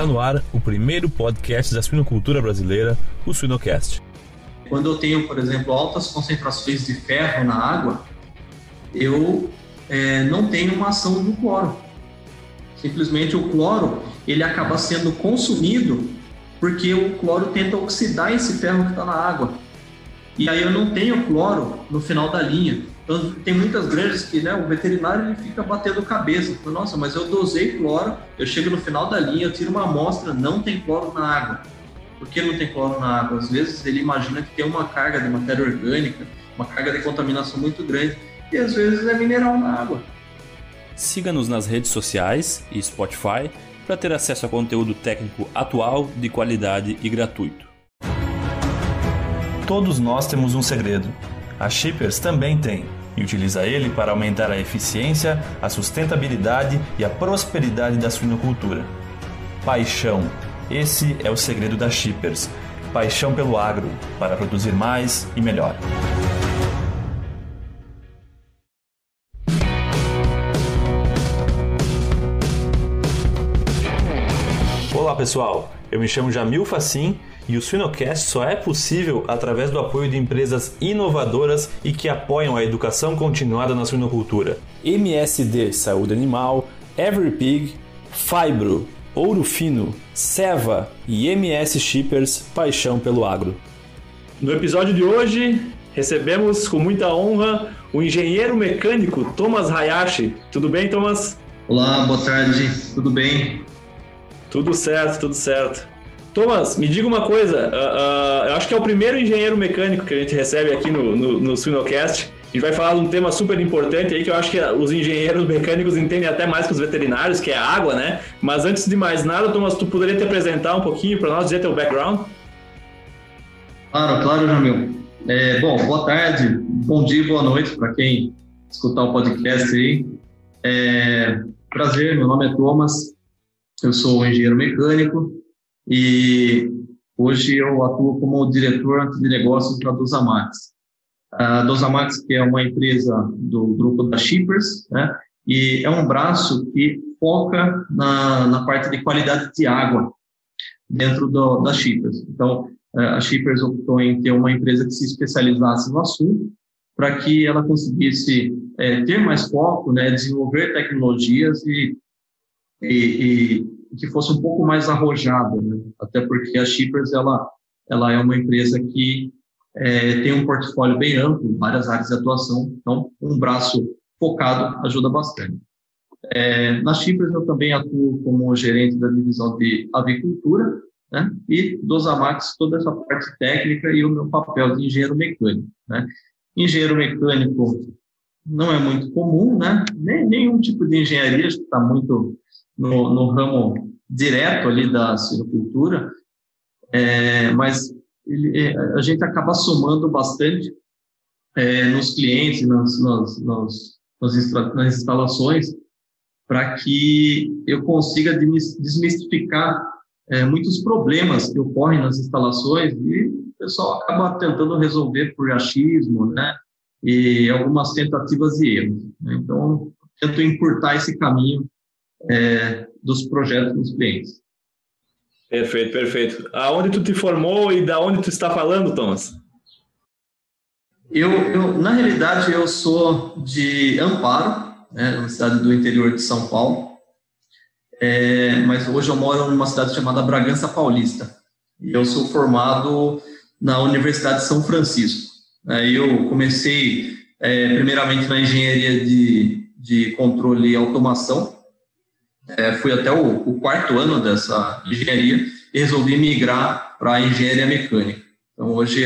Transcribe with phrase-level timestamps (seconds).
[0.00, 2.96] Está no ar o primeiro podcast da suinocultura brasileira,
[3.26, 4.00] o Suinocast.
[4.66, 8.02] Quando eu tenho, por exemplo, altas concentrações de ferro na água,
[8.94, 9.50] eu
[9.90, 11.76] é, não tenho uma ação do cloro.
[12.80, 16.08] Simplesmente o cloro ele acaba sendo consumido
[16.58, 19.52] porque o cloro tenta oxidar esse ferro que está na água.
[20.38, 22.84] E aí eu não tenho cloro no final da linha.
[23.04, 26.56] Então, tem muitas granjas que né, o veterinário ele fica batendo cabeça.
[26.70, 30.32] Nossa, mas eu dosei cloro, eu chego no final da linha, eu tiro uma amostra,
[30.32, 31.62] não tem cloro na água.
[32.18, 33.38] Por que não tem cloro na água?
[33.38, 37.58] Às vezes ele imagina que tem uma carga de matéria orgânica, uma carga de contaminação
[37.58, 38.16] muito grande,
[38.52, 40.02] e às vezes é mineral na água.
[40.94, 43.50] Siga-nos nas redes sociais e Spotify
[43.86, 47.66] para ter acesso a conteúdo técnico atual, de qualidade e gratuito.
[49.66, 51.08] Todos nós temos um segredo.
[51.60, 57.10] A Shippers também tem e utiliza ele para aumentar a eficiência, a sustentabilidade e a
[57.10, 58.82] prosperidade da suinocultura.
[59.62, 60.22] Paixão.
[60.70, 62.48] Esse é o segredo da Shippers.
[62.94, 65.76] Paixão pelo agro, para produzir mais e melhor.
[74.94, 77.20] Olá pessoal, eu me chamo Jamil Facim
[77.50, 82.56] e o Suinocast só é possível através do apoio de empresas inovadoras e que apoiam
[82.56, 84.56] a educação continuada na suinocultura.
[84.84, 87.74] MSD Saúde Animal, EveryPig,
[88.12, 93.56] Fibro, Ouro Fino, Seva e MS Shippers Paixão pelo Agro.
[94.40, 95.60] No episódio de hoje,
[95.92, 100.36] recebemos com muita honra o engenheiro mecânico Thomas Hayashi.
[100.52, 101.36] Tudo bem, Thomas?
[101.66, 103.64] Olá, boa tarde, tudo bem?
[104.48, 105.90] Tudo certo, tudo certo.
[106.32, 107.68] Thomas, me diga uma coisa.
[107.68, 110.90] Uh, uh, eu acho que é o primeiro engenheiro mecânico que a gente recebe aqui
[110.90, 112.32] no, no, no Suinocast.
[112.50, 114.90] A gente vai falar de um tema super importante aí que eu acho que os
[114.90, 118.20] engenheiros mecânicos entendem até mais que os veterinários, que é a água, né?
[118.40, 121.60] Mas antes de mais nada, Thomas, tu poderia te apresentar um pouquinho para nós, dizer
[121.60, 122.20] teu background?
[123.92, 125.00] Claro, claro, Jamil.
[125.28, 128.34] É, bom, boa tarde, bom dia, boa noite para quem
[128.70, 130.04] escutar o podcast aí.
[130.64, 133.14] É, prazer, meu nome é Thomas,
[133.82, 135.39] eu sou engenheiro mecânico,
[135.90, 136.70] e
[137.16, 140.72] hoje eu atuo como diretor de negócios da Dosamax.
[141.32, 145.18] A Dosamax que é uma empresa do grupo da Shippers, né?
[145.46, 150.12] E é um braço que foca na, na parte de qualidade de água
[150.88, 152.24] dentro do, da Shippers.
[152.28, 156.52] Então, é, a Shippers optou em ter uma empresa que se especializasse no assunto
[156.96, 161.96] para que ela conseguisse é, ter mais foco, né, desenvolver tecnologias e,
[162.82, 165.80] e, e que fosse um pouco mais arrojada, né?
[166.00, 167.48] até porque a Shippers ela,
[167.88, 169.32] ela é uma empresa que
[169.76, 175.08] é, tem um portfólio bem amplo, várias áreas de atuação, então um braço focado ajuda
[175.08, 175.58] bastante.
[176.32, 180.80] É, na Shippers eu também atuo como gerente da divisão de avicultura,
[181.10, 181.30] né?
[181.48, 185.68] e dos Amax toda essa parte técnica e o meu papel de engenheiro mecânico.
[185.88, 186.06] Né?
[186.56, 187.80] Engenheiro mecânico
[188.46, 189.84] não é muito comum, né?
[189.94, 192.38] Nem, nenhum tipo de engenharia está muito
[192.80, 196.10] no, no ramo direto ali da silvicultura,
[196.90, 197.94] é, mas
[198.26, 200.74] ele, é, a gente acaba somando bastante
[201.56, 203.98] é, nos clientes, nas, nas, nas,
[204.74, 205.66] nas instalações,
[206.48, 209.78] para que eu consiga desmistificar
[210.30, 216.26] é, muitos problemas que ocorrem nas instalações e o pessoal acaba tentando resolver por achismo,
[216.26, 216.56] né?
[217.02, 219.02] E algumas tentativas e erros.
[219.20, 219.34] Né?
[219.34, 221.66] Então, tento encurtar esse caminho
[222.28, 224.40] é, dos projetos dos clientes.
[225.48, 226.48] Perfeito, perfeito.
[226.52, 229.34] Aonde tu te formou e da onde tu está falando, Thomas?
[231.10, 236.46] Eu, eu na realidade, eu sou de Amparo, né, uma cidade do interior de São
[236.46, 236.90] Paulo,
[238.00, 241.36] é, mas hoje eu moro numa cidade chamada Bragança Paulista.
[241.80, 243.20] E eu sou formado
[243.60, 245.30] na Universidade de São Francisco.
[245.66, 251.59] Aí eu comecei, é, primeiramente, na engenharia de, de controle e automação,
[252.56, 257.66] é, fui até o, o, quarto ano dessa engenharia e resolvi migrar para a engenharia
[257.66, 258.22] mecânica.
[258.52, 259.04] Então, hoje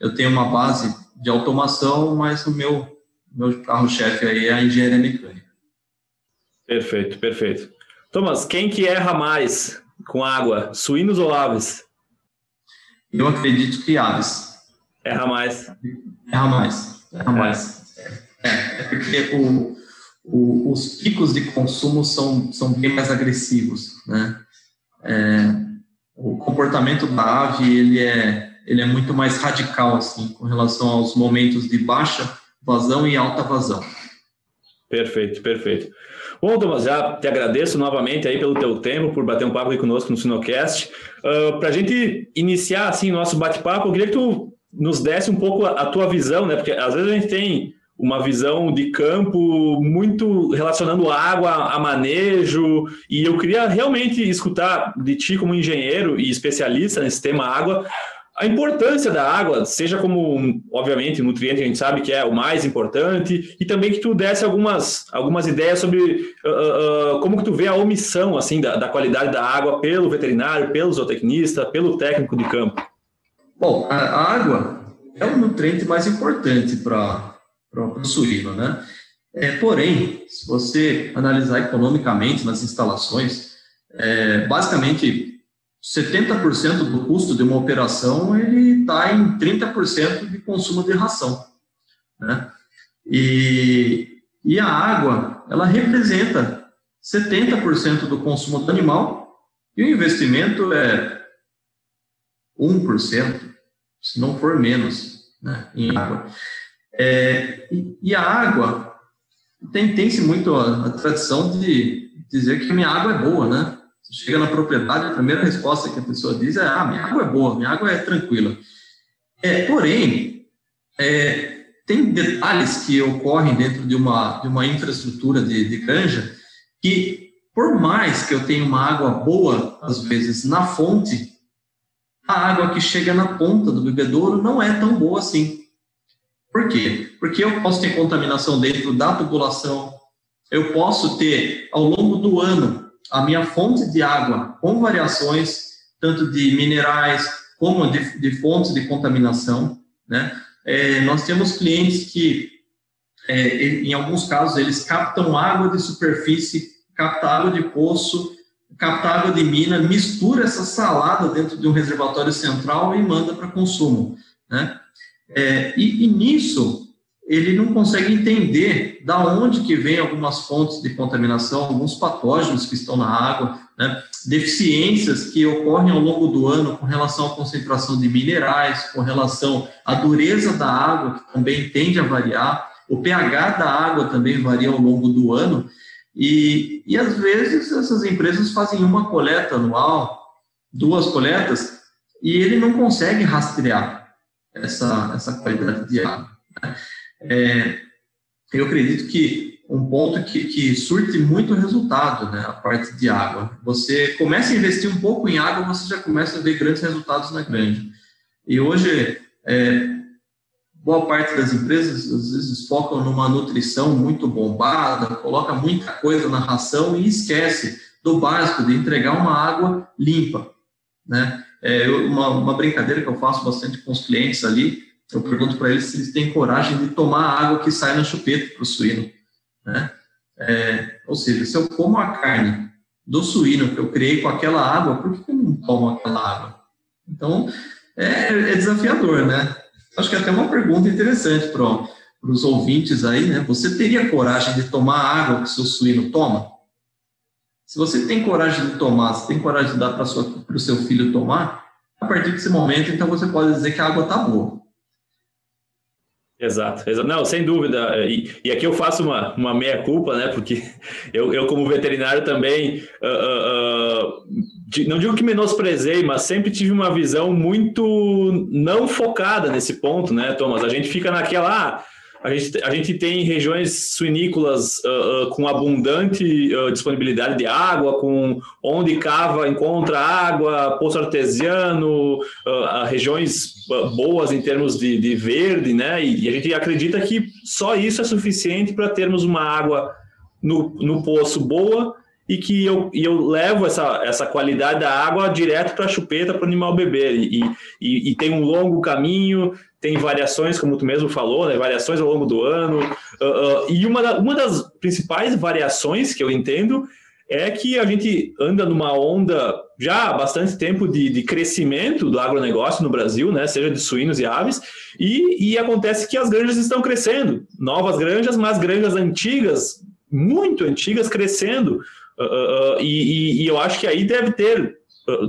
[0.00, 2.98] eu tenho uma base de automação, mas o meu,
[3.32, 5.46] meu carro-chefe aí é a engenharia mecânica.
[6.66, 7.72] Perfeito, perfeito.
[8.12, 11.84] Thomas, quem que erra mais com água, suínos ou aves?
[13.12, 14.54] Eu acredito que aves.
[15.04, 15.72] Erra mais.
[16.30, 17.06] Erra mais.
[17.12, 17.96] Erra mais.
[18.42, 19.77] É, é porque o,
[20.30, 24.38] o, os picos de consumo são, são bem mais agressivos, né?
[25.04, 25.54] É,
[26.14, 31.14] o comportamento da ave, ele é, ele é muito mais radical, assim, com relação aos
[31.14, 33.82] momentos de baixa vazão e alta vazão.
[34.88, 35.90] Perfeito, perfeito.
[36.40, 39.78] Bom, Thomas, já te agradeço novamente aí pelo teu tempo, por bater um papo aqui
[39.78, 40.90] conosco no Sinocast.
[41.24, 45.30] Uh, ah, Para a gente iniciar assim nosso bate-papo, eu queria que tu nos desse
[45.30, 46.56] um pouco a, a, tua visão, né?
[46.56, 52.84] Porque às vezes a gente tem uma visão de campo muito relacionando água a manejo,
[53.10, 57.84] e eu queria realmente escutar de ti como engenheiro e especialista nesse tema água,
[58.38, 62.64] a importância da água, seja como, obviamente, nutriente a gente sabe que é o mais
[62.64, 67.52] importante, e também que tu desse algumas, algumas ideias sobre uh, uh, como que tu
[67.52, 72.36] vê a omissão assim da, da, qualidade da água pelo veterinário, pelo zootecnista, pelo técnico
[72.36, 72.80] de campo.
[73.58, 74.78] Bom, a água
[75.16, 77.27] é o nutriente mais importante para
[77.84, 78.84] o suíno, né?
[79.34, 83.56] É, porém, se você analisar economicamente nas instalações,
[83.92, 85.40] é, basicamente
[85.82, 91.44] 70% do custo de uma operação ele está em 30% de consumo de ração,
[92.18, 92.50] né?
[93.06, 96.68] E, e a água, ela representa
[97.02, 99.34] 70% do consumo do animal
[99.76, 101.24] e o investimento é
[102.58, 103.54] 1%,
[104.02, 106.26] se não for menos, né, em água.
[106.98, 108.94] É, e, e, a água,
[109.72, 113.78] tem, tem-se muito a, a tradição de dizer que minha água é boa, né?
[114.02, 117.22] Você chega na propriedade, a primeira resposta que a pessoa diz é: ah, minha água
[117.22, 118.56] é boa, minha água é tranquila.
[119.42, 120.46] É, porém,
[120.98, 126.36] é, tem detalhes que ocorrem dentro de uma, de uma infraestrutura de, de granja
[126.82, 131.32] que, por mais que eu tenha uma água boa, às vezes, na fonte,
[132.26, 135.57] a água que chega na ponta do bebedouro não é tão boa assim.
[136.52, 137.16] Por quê?
[137.20, 139.94] Porque eu posso ter contaminação dentro da tubulação,
[140.50, 145.68] eu posso ter, ao longo do ano, a minha fonte de água com variações,
[146.00, 147.28] tanto de minerais
[147.58, 149.78] como de, de fontes de contaminação,
[150.08, 150.40] né?
[150.64, 152.50] É, nós temos clientes que,
[153.26, 158.36] é, em alguns casos, eles captam água de superfície, captam água de poço,
[158.76, 163.48] captam água de mina, mistura essa salada dentro de um reservatório central e manda para
[163.48, 164.16] consumo,
[164.48, 164.78] né?
[165.30, 166.88] É, e, e nisso,
[167.28, 172.74] ele não consegue entender da onde que vem algumas fontes de contaminação, alguns patógenos que
[172.74, 174.02] estão na água, né?
[174.24, 179.68] deficiências que ocorrem ao longo do ano com relação à concentração de minerais, com relação
[179.84, 184.70] à dureza da água, que também tende a variar, o pH da água também varia
[184.70, 185.68] ao longo do ano,
[186.16, 190.18] e, e às vezes essas empresas fazem uma coleta anual,
[190.72, 191.78] duas coletas,
[192.22, 193.97] e ele não consegue rastrear
[194.62, 196.30] essa, essa qualidade de água.
[196.62, 196.76] Né?
[197.22, 197.80] é,
[198.52, 203.58] eu acredito que um ponto que, que surte muito resultado, né, a parte de água.
[203.62, 207.30] Você começa a investir um pouco em água, você já começa a ver grandes resultados
[207.32, 207.92] na grande.
[208.46, 209.88] E hoje, é,
[210.72, 216.38] boa parte das empresas às vezes focam numa nutrição muito bombada, coloca muita coisa na
[216.38, 220.50] ração e esquece do básico de entregar uma água limpa,
[221.06, 221.44] né?
[221.62, 225.70] É, uma, uma brincadeira que eu faço bastante com os clientes ali eu pergunto para
[225.70, 228.66] eles se eles têm coragem de tomar a água que sai na chupeta para o
[228.66, 229.10] suíno.
[229.64, 229.90] Né?
[230.38, 232.70] É, ou seja, se eu como a carne
[233.06, 236.60] do suíno que eu criei com aquela água, por que eu não tomo aquela água?
[237.08, 237.50] Então,
[237.96, 239.56] é, é desafiador, né?
[239.96, 241.88] Acho que é até uma pergunta interessante para
[242.22, 243.40] os ouvintes aí, né?
[243.48, 246.50] Você teria coragem de tomar a água que seu suíno toma?
[247.68, 251.12] Se você tem coragem de tomar, se tem coragem de dar para o seu filho
[251.12, 251.66] tomar,
[252.00, 254.58] a partir desse momento, então você pode dizer que a água está boa.
[256.40, 257.06] Exato, exato.
[257.06, 257.94] Não, sem dúvida.
[258.06, 260.28] E, e, aqui eu faço uma, uma meia-culpa, né?
[260.28, 260.62] Porque
[261.12, 266.70] eu, eu como veterinário, também, uh, uh, uh, não digo que menosprezei, mas sempre tive
[266.70, 270.64] uma visão muito não focada nesse ponto, né, Thomas?
[270.64, 271.50] A gente fica naquela.
[271.50, 271.84] Ah,
[272.22, 278.00] a gente, a gente tem regiões suinícolas uh, uh, com abundante uh, disponibilidade de água,
[278.00, 282.18] com onde cava encontra água, poço artesiano,
[282.88, 286.04] regiões boas em termos de, de verde, né?
[286.04, 289.94] E, e, a gente acredita que só isso é suficiente para termos uma água
[290.42, 291.94] no, no poço boa
[292.28, 296.34] e que eu, e eu levo essa, essa qualidade da água direto para a chupeta
[296.34, 297.14] para o animal beber.
[297.14, 297.40] E,
[297.80, 302.08] e, e, tem um longo caminho, tem variações, como tu mesmo falou, né, variações ao
[302.08, 302.80] longo do ano.
[303.20, 306.84] Uh, uh, e uma, da, uma das principais variações que eu entendo
[307.30, 312.18] é que a gente anda numa onda já há bastante tempo de, de crescimento do
[312.18, 314.60] agronegócio no Brasil, né, seja de suínos e aves,
[314.98, 321.08] e, e acontece que as granjas estão crescendo, novas granjas, mas granjas antigas, muito antigas,
[321.08, 321.80] crescendo.
[322.18, 324.76] Uh, uh, e, e, eu acho que aí deve ter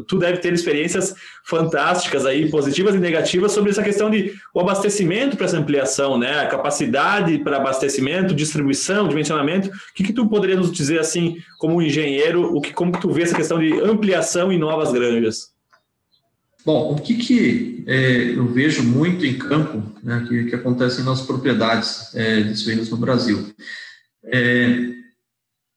[0.07, 5.37] tu deve ter experiências fantásticas aí, positivas e negativas, sobre essa questão de o abastecimento
[5.37, 6.41] para essa ampliação, né?
[6.41, 9.69] A capacidade para abastecimento, distribuição, dimensionamento.
[9.69, 13.11] O que, que tu poderia nos dizer assim, como engenheiro, o que, como que tu
[13.11, 15.53] vê essa questão de ampliação em novas granjas?
[16.65, 21.21] Bom, o que, que é, eu vejo muito em campo, né, que, que acontece nas
[21.21, 23.53] propriedades é, de suínos no Brasil?
[24.25, 24.98] É,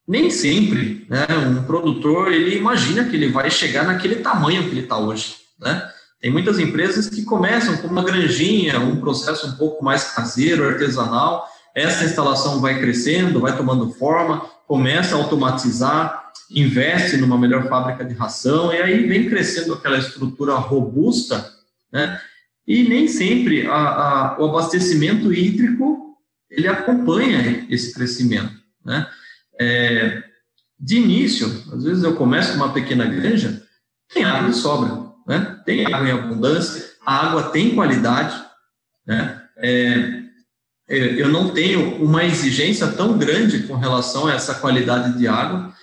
[0.07, 4.81] nem sempre né, um produtor ele imagina que ele vai chegar naquele tamanho que ele
[4.81, 5.35] está hoje.
[5.59, 5.89] Né?
[6.19, 11.47] Tem muitas empresas que começam com uma granjinha, um processo um pouco mais caseiro, artesanal.
[11.75, 18.13] Essa instalação vai crescendo, vai tomando forma, começa a automatizar, investe numa melhor fábrica de
[18.13, 21.51] ração, e aí vem crescendo aquela estrutura robusta,
[21.91, 22.19] né?
[22.65, 26.15] E nem sempre a, a, o abastecimento hídrico
[26.49, 28.53] ele acompanha esse crescimento,
[28.85, 29.07] né?
[29.59, 30.23] É,
[30.79, 33.63] de início, às vezes eu começo com uma pequena granja,
[34.13, 35.61] tem água de sobra, né?
[35.65, 38.35] Tem água em abundância, a água tem qualidade,
[39.07, 39.41] né?
[39.57, 40.23] É,
[40.89, 45.73] é eu não tenho uma exigência tão grande com relação a essa qualidade de água,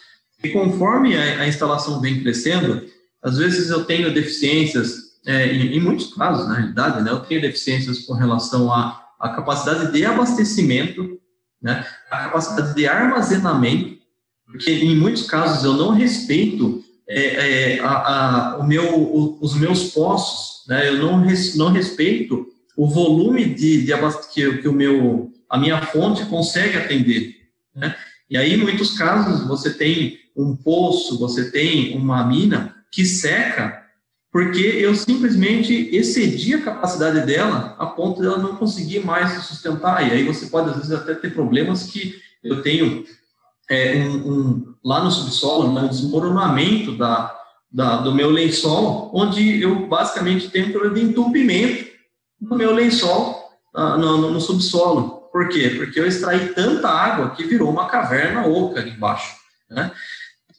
[0.42, 2.86] e conforme a, a instalação vem crescendo,
[3.22, 4.94] às vezes eu tenho deficiências,
[5.26, 9.28] é, em, em, muitos casos, na realidade, né, eu tenho deficiências com relação à, à
[9.30, 11.18] capacidade de abastecimento,
[11.62, 13.98] né, a capacidade de armazenamento,
[14.46, 19.54] porque em muitos casos eu não respeito é, é, a, a, o meu, o, os
[19.54, 23.92] meus poços, né, eu não, res, não respeito o volume de, de
[24.32, 27.36] que, que o meu, a minha fonte consegue atender.
[27.74, 27.94] Né?
[28.28, 33.79] E aí, em muitos casos, você tem um poço, você tem uma mina que seca
[34.32, 40.06] porque eu simplesmente excedi a capacidade dela a ponto dela não conseguir mais se sustentar.
[40.06, 43.04] E aí você pode, às vezes, até ter problemas que eu tenho
[43.68, 47.36] é, um, um, lá no subsolo, né, um desmoronamento da,
[47.70, 51.90] da, do meu lençol, onde eu basicamente tenho um problema de entupimento
[52.40, 55.28] do meu lençol uh, no, no, subsolo.
[55.32, 55.74] Por quê?
[55.76, 59.36] Porque eu extraí tanta água que virou uma caverna oca ali embaixo.
[59.68, 59.90] Né?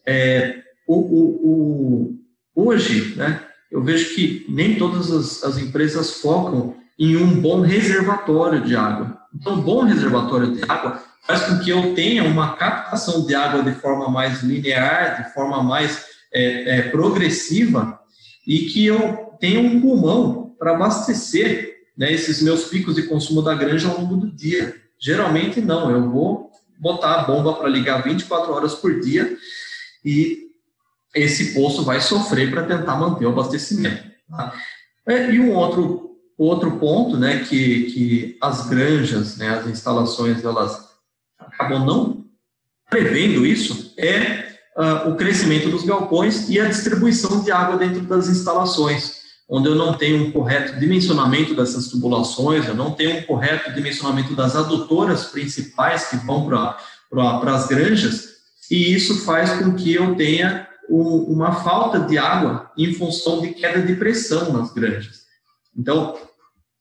[0.05, 2.19] É, o, o,
[2.55, 7.61] o, hoje, né, eu vejo que nem todas as, as empresas focam em um bom
[7.61, 9.17] reservatório de água.
[9.33, 13.63] Então, um bom reservatório de água faz com que eu tenha uma captação de água
[13.63, 17.99] de forma mais linear, de forma mais é, é, progressiva,
[18.45, 23.55] e que eu tenha um pulmão para abastecer né, esses meus picos de consumo da
[23.55, 24.75] granja ao longo do dia.
[24.99, 29.37] Geralmente, não, eu vou botar a bomba para ligar 24 horas por dia
[30.03, 30.50] e
[31.15, 34.03] esse poço vai sofrer para tentar manter o abastecimento.
[34.29, 34.53] Tá?
[35.07, 40.89] É, e um outro, outro ponto, né, que, que as granjas, né, as instalações, elas
[41.37, 42.25] acabam não
[42.89, 48.27] prevendo isso, é uh, o crescimento dos galpões e a distribuição de água dentro das
[48.27, 53.73] instalações, onde eu não tenho um correto dimensionamento dessas tubulações, eu não tenho um correto
[53.73, 58.29] dimensionamento das adutoras principais que vão para as granjas,
[58.69, 63.53] e isso faz com que eu tenha um, uma falta de água em função de
[63.53, 65.21] queda de pressão nas granjas.
[65.75, 66.17] Então,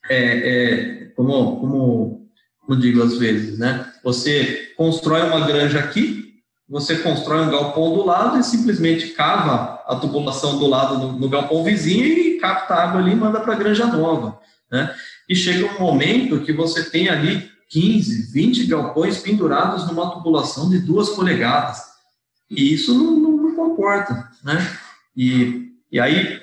[0.09, 2.29] é, é, como, como,
[2.61, 3.87] como digo às vezes, né?
[4.03, 6.35] Você constrói uma granja aqui,
[6.69, 11.29] você constrói um galpão do lado e simplesmente cava a tubulação do lado no, no
[11.29, 14.41] galpão vizinho e capta água ali e manda para a granja nova,
[14.71, 14.93] né?
[15.29, 20.81] E chega um momento que você tem ali 15, 20 galpões pendurados numa tubulação de
[20.81, 21.91] duas polegadas.
[22.51, 24.67] E isso não, não comporta, né?
[25.17, 26.41] E, e aí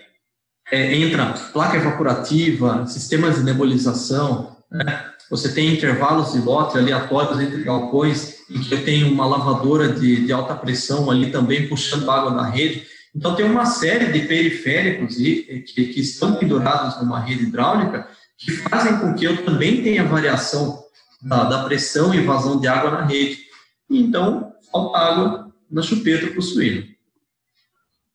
[0.72, 5.06] é, entra placa evaporativa, sistemas de nebulização, né?
[5.30, 10.32] Você tem intervalos de lote aleatórios entre galpões, em que tenho uma lavadora de, de
[10.32, 12.88] alta pressão ali também puxando água da rede.
[13.14, 18.08] Então, tem uma série de periféricos que, que estão pendurados numa rede hidráulica
[18.38, 20.82] que fazem com que eu também tenha variação
[21.22, 23.40] da, da pressão e vazão de água na rede.
[23.90, 26.84] E então, falta água na chupeta para o suíno.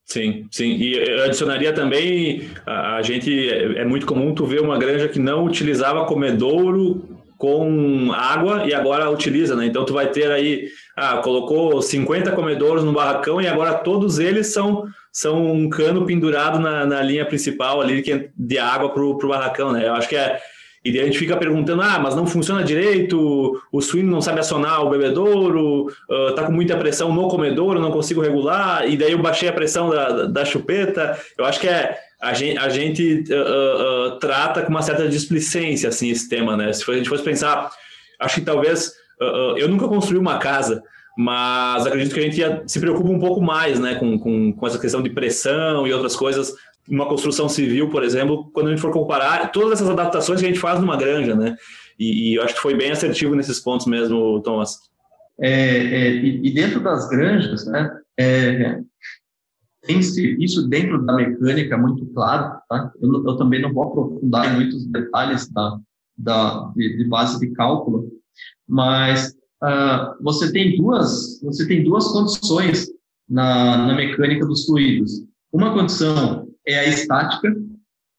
[0.04, 0.72] Sim, sim.
[0.72, 5.18] E eu adicionaria também, a, gente, é, é, muito comum tu ver uma granja que
[5.18, 9.66] não utilizava comedouro com água e agora utiliza, né?
[9.66, 14.52] Então tu vai ter aí, ah, colocou 50 comedouros no barracão e agora todos eles
[14.52, 19.02] são, são um cano pendurado na, na linha principal ali que é de água para
[19.02, 19.88] o barracão, né?
[19.88, 20.38] Eu acho que é,
[20.84, 24.84] e a gente fica perguntando, ah, mas não funciona direito, o suíno não sabe acionar
[24.84, 29.18] o bebedouro, uh, tá com muita pressão no comedouro, não consigo regular, e daí eu
[29.18, 31.16] baixei a pressão da, da chupeta.
[31.38, 35.88] Eu acho que é a gente, a gente uh, uh, trata com uma certa displicência
[35.88, 36.72] assim esse tema, né?
[36.72, 37.70] Se a gente fosse pensar,
[38.18, 39.00] acho que talvez
[39.56, 40.82] eu nunca construí uma casa,
[41.16, 44.66] mas acredito que a gente ia, se preocupa um pouco mais né, com, com, com
[44.66, 46.52] essa questão de pressão e outras coisas.
[46.88, 50.48] Uma construção civil, por exemplo, quando a gente for comparar todas essas adaptações que a
[50.48, 51.56] gente faz numa granja, né?
[51.98, 54.78] E, e eu acho que foi bem assertivo nesses pontos mesmo, Thomas.
[55.40, 58.80] É, é, e, dentro das granjas, né, é,
[59.82, 62.92] tem isso dentro da mecânica muito claro, tá?
[63.00, 65.78] Eu, eu, também não vou aprofundar em muitos detalhes da,
[66.16, 68.08] da de, de base de cálculo,
[68.68, 72.88] mas uh, você tem duas você tem duas condições
[73.28, 75.24] na, na mecânica dos fluidos.
[75.52, 77.54] Uma condição é a estática,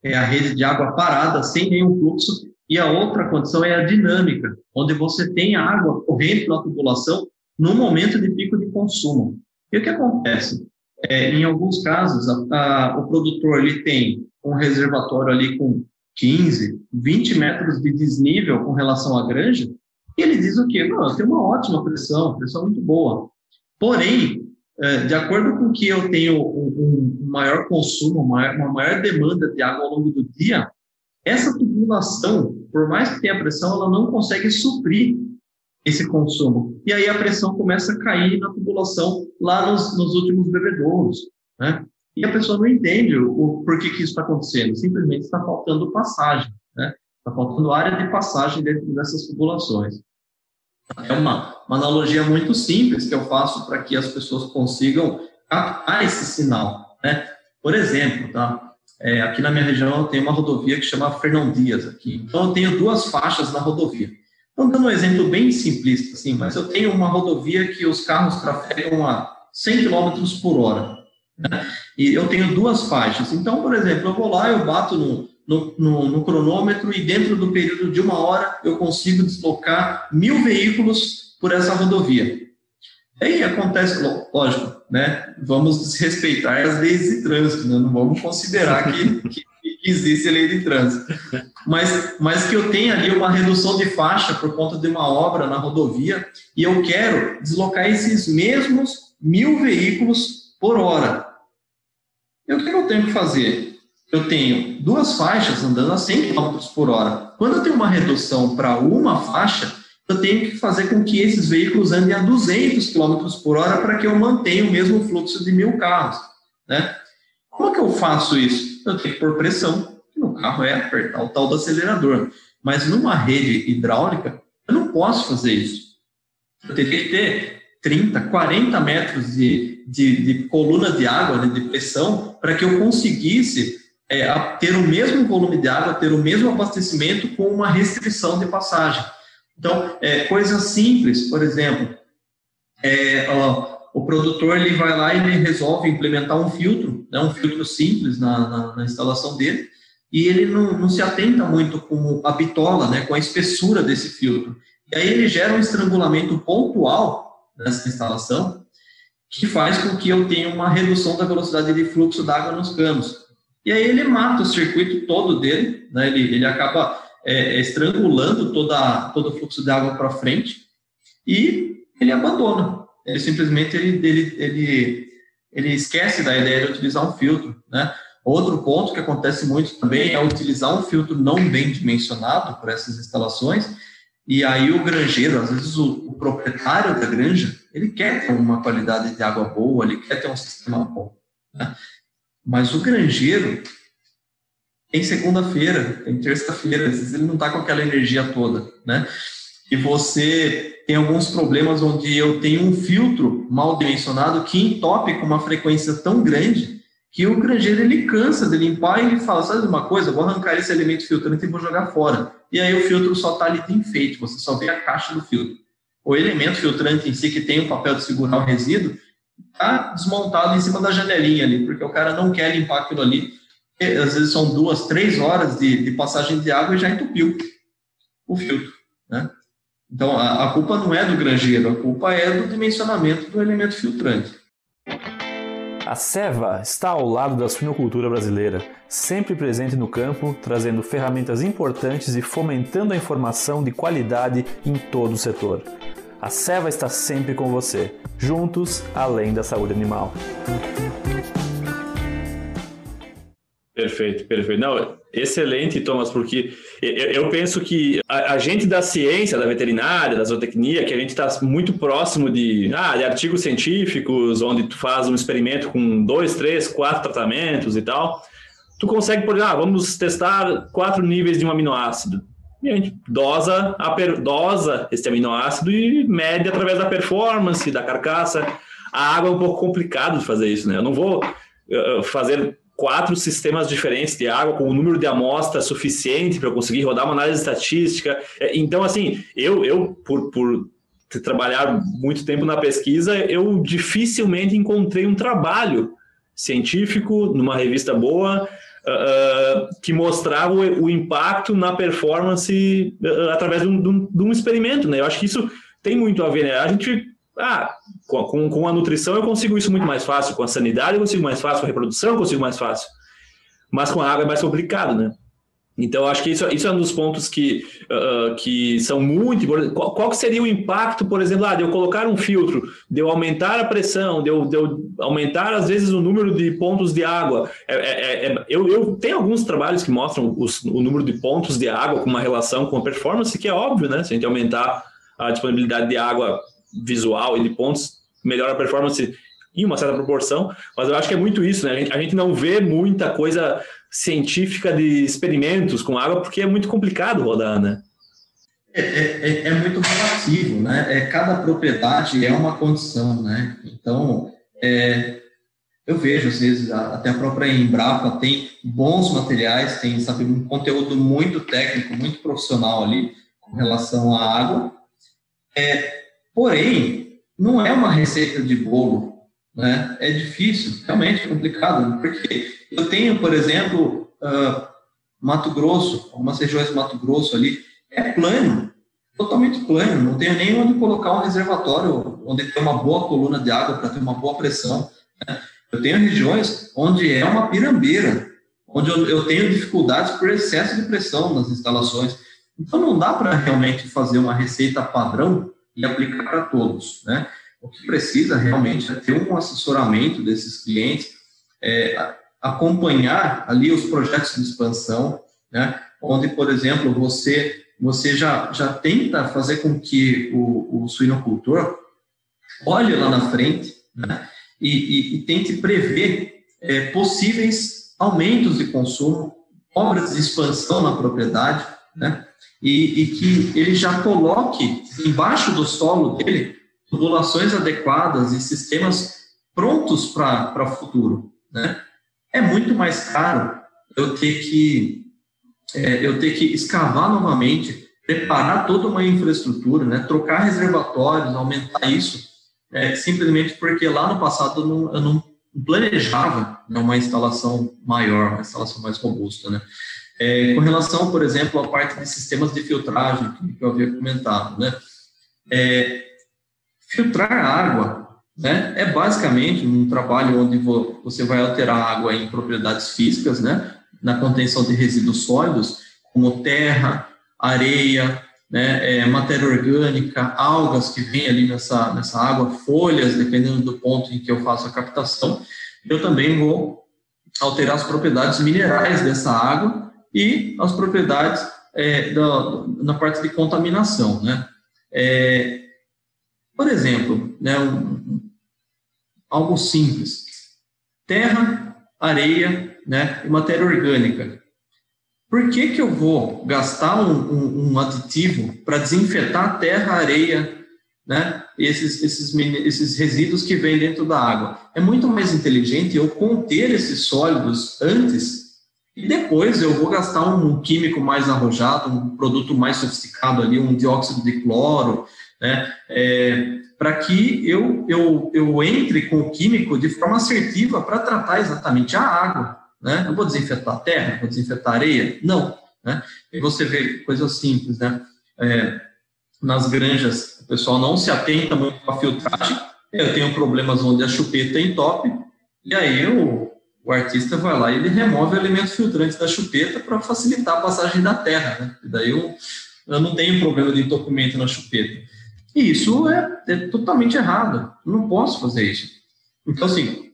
[0.03, 3.85] é a rede de água parada sem nenhum fluxo, e a outra condição é a
[3.85, 9.39] dinâmica, onde você tem a água correndo na tubulação no momento de pico de consumo.
[9.71, 10.65] E o que acontece?
[11.05, 15.83] É, em alguns casos, a, a, o produtor ele tem um reservatório ali com
[16.15, 19.69] 15, 20 metros de desnível com relação à granja,
[20.17, 20.83] e ele diz o quê?
[20.83, 23.29] Não, tem uma ótima pressão, pressão muito boa.
[23.79, 24.47] Porém,
[24.79, 26.41] é, de acordo com que eu tenho
[26.77, 30.69] um, maior consumo, uma maior demanda de água ao longo do dia,
[31.25, 35.17] essa tubulação, por mais que tenha pressão, ela não consegue suprir
[35.85, 36.81] esse consumo.
[36.85, 41.85] E aí a pressão começa a cair na tubulação lá nos, nos últimos bebedouros, né?
[42.15, 44.75] E a pessoa não entende o, o por que, que isso está acontecendo.
[44.75, 46.93] Simplesmente está faltando passagem, né?
[47.19, 50.01] Está faltando área de passagem dentro dessas tubulações.
[51.07, 55.19] É uma, uma analogia muito simples que eu faço para que as pessoas consigam
[55.53, 57.27] captar esse sinal, né?
[57.61, 58.73] Por exemplo, tá?
[58.99, 62.23] É, aqui na minha região tenho uma rodovia que chama Fernão Dias aqui.
[62.25, 64.09] Então eu tenho duas faixas na rodovia.
[64.53, 68.39] Então, dando um exemplo bem simplista, assim, mas eu tenho uma rodovia que os carros
[68.41, 70.97] trafegam a 100 km por hora.
[71.37, 71.67] Né?
[71.97, 73.33] E eu tenho duas faixas.
[73.33, 77.35] Então, por exemplo, eu vou lá, eu bato no, no, no, no, cronômetro e dentro
[77.35, 82.39] do período de uma hora eu consigo deslocar mil veículos por essa rodovia.
[83.19, 85.33] Aí acontece, lógico, né?
[85.41, 87.79] Vamos desrespeitar as leis de trânsito, né?
[87.79, 89.43] não vamos considerar que, que,
[89.85, 91.13] existe lei de trânsito.
[91.67, 95.47] Mas, mas que eu tenha ali uma redução de faixa por conta de uma obra
[95.47, 96.25] na rodovia
[96.55, 101.25] e eu quero deslocar esses mesmos mil veículos por hora.
[102.47, 103.77] E o que eu tenho que fazer?
[104.11, 107.33] Eu tenho duas faixas andando a 100 km por hora.
[107.37, 111.47] Quando eu tenho uma redução para uma faixa, eu tenho que fazer com que esses
[111.47, 115.51] veículos andem a 200 km por hora para que eu mantenha o mesmo fluxo de
[115.51, 116.19] mil carros.
[116.67, 116.95] Né?
[117.49, 118.81] Como que eu faço isso?
[118.87, 122.31] Eu tenho que pôr pressão no carro, é apertar o tal do acelerador.
[122.61, 125.93] Mas numa rede hidráulica, eu não posso fazer isso.
[126.67, 131.61] Eu teria que ter 30, 40 metros de, de, de coluna de água, né, de
[131.69, 133.77] pressão, para que eu conseguisse
[134.09, 138.45] é, ter o mesmo volume de água, ter o mesmo abastecimento com uma restrição de
[138.45, 139.03] passagem.
[139.57, 141.95] Então, é, coisas simples, por exemplo,
[142.81, 147.33] é, ó, o produtor ele vai lá e ele resolve implementar um filtro, né, um
[147.33, 149.69] filtro simples na, na, na instalação dele,
[150.11, 154.09] e ele não, não, se atenta muito com a bitola, né, com a espessura desse
[154.09, 154.57] filtro.
[154.91, 158.63] E aí ele gera um estrangulamento pontual nessa instalação,
[159.29, 163.23] que faz com que eu tenha uma redução da velocidade de fluxo d'água nos canos.
[163.65, 168.51] E aí ele mata o circuito todo dele, né, ele, ele acaba é, é, estrangulando
[168.53, 170.61] toda, todo o fluxo de água para frente
[171.25, 172.85] e ele abandona.
[173.05, 175.09] Ele simplesmente ele, ele, ele,
[175.51, 177.55] ele esquece da ideia de utilizar um filtro.
[177.71, 177.93] Né?
[178.23, 182.97] Outro ponto que acontece muito também é utilizar um filtro não bem dimensionado para essas
[182.97, 183.75] instalações
[184.25, 188.61] e aí o granjeiro, às vezes o, o, proprietário da granja, ele quer ter uma
[188.61, 191.17] qualidade de água boa, ele quer ter um sistema bom.
[191.53, 191.75] Né?
[192.45, 193.61] Mas o granjeiro,
[194.93, 199.07] tem segunda-feira, tem terça-feira, às vezes ele não está com aquela energia toda, né?
[199.71, 205.25] E você tem alguns problemas onde eu tenho um filtro mal dimensionado que entope com
[205.25, 206.79] uma frequência tão grande
[207.11, 210.55] que o granjeiro ele cansa de limpar e ele fala, sabe uma coisa, vou arrancar
[210.59, 212.31] esse elemento filtrante e vou jogar fora.
[212.51, 215.23] E aí o filtro só está ali de enfeite, você só vê a caixa do
[215.23, 215.55] filtro.
[216.05, 218.95] O elemento filtrante em si, que tem o papel de segurar o resíduo,
[219.51, 223.41] está desmontado em cima da janelinha ali, porque o cara não quer limpar aquilo ali
[223.83, 227.37] às vezes são duas, três horas de, de passagem de água e já entupiu
[228.27, 228.71] o filtro,
[229.09, 229.29] né?
[229.91, 233.75] Então, a, a culpa não é do granjeiro, a culpa é do dimensionamento do elemento
[233.75, 234.33] filtrante.
[235.85, 242.15] A Seva está ao lado da suinocultura brasileira, sempre presente no campo, trazendo ferramentas importantes
[242.15, 245.61] e fomentando a informação de qualidade em todo o setor.
[246.19, 250.13] A Seva está sempre com você, juntos além da saúde animal.
[253.75, 254.61] Perfeito, perfeito.
[254.61, 260.85] Não, excelente, Thomas, porque eu, penso que a, gente da ciência, da veterinária, da zootecnia,
[260.85, 265.15] que a gente está muito próximo de, ah, de artigos científicos, onde tu faz um
[265.15, 268.21] experimento com dois, três, quatro tratamentos e tal,
[268.79, 272.21] tu consegue, por ah, vamos testar quatro níveis de um aminoácido.
[272.61, 277.81] E a gente dosa, a per, dosa esse aminoácido e mede através da performance, da
[277.81, 278.45] carcaça.
[278.93, 280.77] A água é um pouco complicado de fazer isso, né?
[280.77, 285.05] Eu não vou uh, fazer quatro sistemas diferentes de água com o um número de
[285.05, 288.19] amostras suficiente para conseguir rodar uma análise estatística.
[288.39, 290.69] É, então, assim, eu, eu por, por
[291.21, 295.93] trabalhar muito tempo na pesquisa, eu dificilmente encontrei um trabalho
[296.35, 303.67] científico numa revista boa uh, que mostrava o, o, impacto na performance uh, através de
[303.67, 304.99] um, de, um, de um, experimento, né?
[304.99, 305.49] Eu acho que isso
[305.83, 306.57] tem muito a ver, né?
[306.57, 307.05] A gente
[307.37, 307.75] ah,
[308.07, 311.23] com, com a nutrição eu consigo isso muito mais fácil, com a sanidade eu consigo
[311.23, 312.87] mais fácil, com a reprodução eu consigo mais fácil.
[313.71, 315.11] Mas com a água é mais complicado, né?
[315.75, 319.73] Então, acho que isso, isso é um dos pontos que, uh, que são muito importantes.
[319.73, 323.09] Qual, qual seria o impacto, por exemplo, ah, de eu colocar um filtro, de eu
[323.09, 327.03] aumentar a pressão, de eu, de eu aumentar, às vezes, o número de pontos de
[327.03, 327.49] água?
[327.67, 331.57] É, é, é, eu, eu tenho alguns trabalhos que mostram os, o número de pontos
[331.57, 334.03] de água com uma relação com a performance, que é óbvio, né?
[334.03, 334.83] Se a gente aumentar
[335.17, 336.39] a disponibilidade de água
[336.83, 339.13] visual e de pontos, melhora a performance
[339.55, 341.73] em uma certa proporção, mas eu acho que é muito isso, né?
[341.73, 346.45] A gente, a gente não vê muita coisa científica de experimentos com água porque é
[346.45, 347.81] muito complicado rodar, né?
[348.73, 350.87] É, é, é, é muito relativo, né?
[350.89, 353.55] É, cada propriedade é uma condição, né?
[353.65, 355.21] Então, é,
[355.85, 360.95] eu vejo, às vezes, até a própria Embrapa tem bons materiais, tem, sabe, um conteúdo
[360.95, 364.73] muito técnico, muito profissional ali com relação à água.
[365.55, 366.02] É,
[366.33, 369.13] Porém, não é uma receita de bolo,
[369.55, 369.97] né?
[369.99, 374.67] É difícil, realmente é complicado, porque eu tenho, por exemplo, uh,
[375.21, 377.59] Mato Grosso, algumas regiões do Mato Grosso ali,
[377.91, 378.73] é plano,
[379.15, 383.51] totalmente plano, não tenho nem onde colocar um reservatório onde tem uma boa coluna de
[383.51, 384.89] água para ter uma boa pressão.
[385.27, 385.39] Né?
[385.71, 388.31] Eu tenho regiões onde é uma pirambeira,
[388.67, 392.17] onde eu, eu tenho dificuldades por excesso de pressão nas instalações.
[392.57, 397.27] Então não dá para realmente fazer uma receita padrão e aplicar para todos, né?
[397.61, 401.13] O que precisa realmente é ter um assessoramento desses clientes,
[401.61, 405.81] é, acompanhar ali os projetos de expansão, né?
[406.01, 411.77] Onde, por exemplo, você você já, já tenta fazer com que o, o suinocultor
[412.65, 414.27] olhe lá na frente né?
[414.61, 419.35] e, e, e tente prever é, possíveis aumentos de consumo,
[419.75, 422.25] obras de expansão na propriedade, né?
[422.61, 426.55] e, e que ele já coloque embaixo do solo dele
[426.89, 431.31] tubulações adequadas e sistemas prontos para o futuro.
[431.51, 431.79] Né?
[432.33, 433.59] É muito mais caro
[433.95, 435.03] eu ter que
[435.75, 439.99] é, eu ter que escavar novamente, preparar toda uma infraestrutura, né?
[440.07, 442.29] trocar reservatórios, aumentar isso,
[442.71, 445.23] é, simplesmente porque lá no passado eu não, eu não
[445.65, 449.49] planejava né, uma instalação maior, uma instalação mais robusta.
[449.49, 449.61] Né?
[450.23, 454.57] É, com relação, por exemplo, à parte de sistemas de filtragem, que eu havia comentado,
[454.57, 454.73] né?
[455.51, 456.01] É,
[456.87, 458.07] filtrar água
[458.37, 463.75] né, é basicamente um trabalho onde você vai alterar a água em propriedades físicas, né,
[464.01, 465.79] na contenção de resíduos sólidos,
[466.13, 473.15] como terra, areia, né, é, matéria orgânica, algas que vêm ali nessa, nessa água, folhas,
[473.15, 475.41] dependendo do ponto em que eu faço a captação.
[475.85, 476.81] Eu também vou
[477.41, 484.21] alterar as propriedades minerais dessa água e as propriedades é, da, na parte de contaminação,
[484.21, 484.47] né?
[484.91, 485.63] É,
[486.55, 488.21] por exemplo, né, um,
[489.29, 490.25] algo simples:
[491.07, 494.41] terra, areia, né, e matéria orgânica.
[495.29, 500.63] Por que, que eu vou gastar um, um, um aditivo para desinfetar terra, areia,
[501.07, 504.59] né, esses, esses, esses resíduos que vêm dentro da água?
[504.75, 508.42] É muito mais inteligente eu conter esses sólidos antes
[508.95, 513.75] e depois eu vou gastar um químico mais arrojado, um produto mais sofisticado ali, um
[513.75, 515.07] dióxido de cloro,
[515.41, 515.73] né?
[515.89, 521.39] É, para que eu, eu, eu entre com o químico de forma assertiva para tratar
[521.39, 522.57] exatamente a água.
[522.81, 523.05] Né?
[523.07, 525.17] Eu vou desinfetar a terra, vou desinfetar a areia?
[525.23, 525.57] Não.
[525.83, 526.03] Né?
[526.31, 528.01] E você vê coisas simples, né?
[528.39, 528.81] É,
[529.41, 532.57] nas granjas, o pessoal não se atenta muito a filtragem.
[532.91, 535.11] Eu tenho problemas onde a chupeta entope,
[535.63, 536.52] e aí eu
[536.83, 540.61] o artista vai lá e ele remove o elemento filtrante da chupeta para facilitar a
[540.61, 541.57] passagem da terra.
[541.59, 541.77] Né?
[541.83, 542.35] E daí eu,
[542.87, 545.01] eu não tenho problema de entupimento na chupeta.
[545.55, 547.71] E isso é, é totalmente errado.
[547.85, 548.89] Eu não posso fazer isso.
[549.47, 550.11] Então, assim,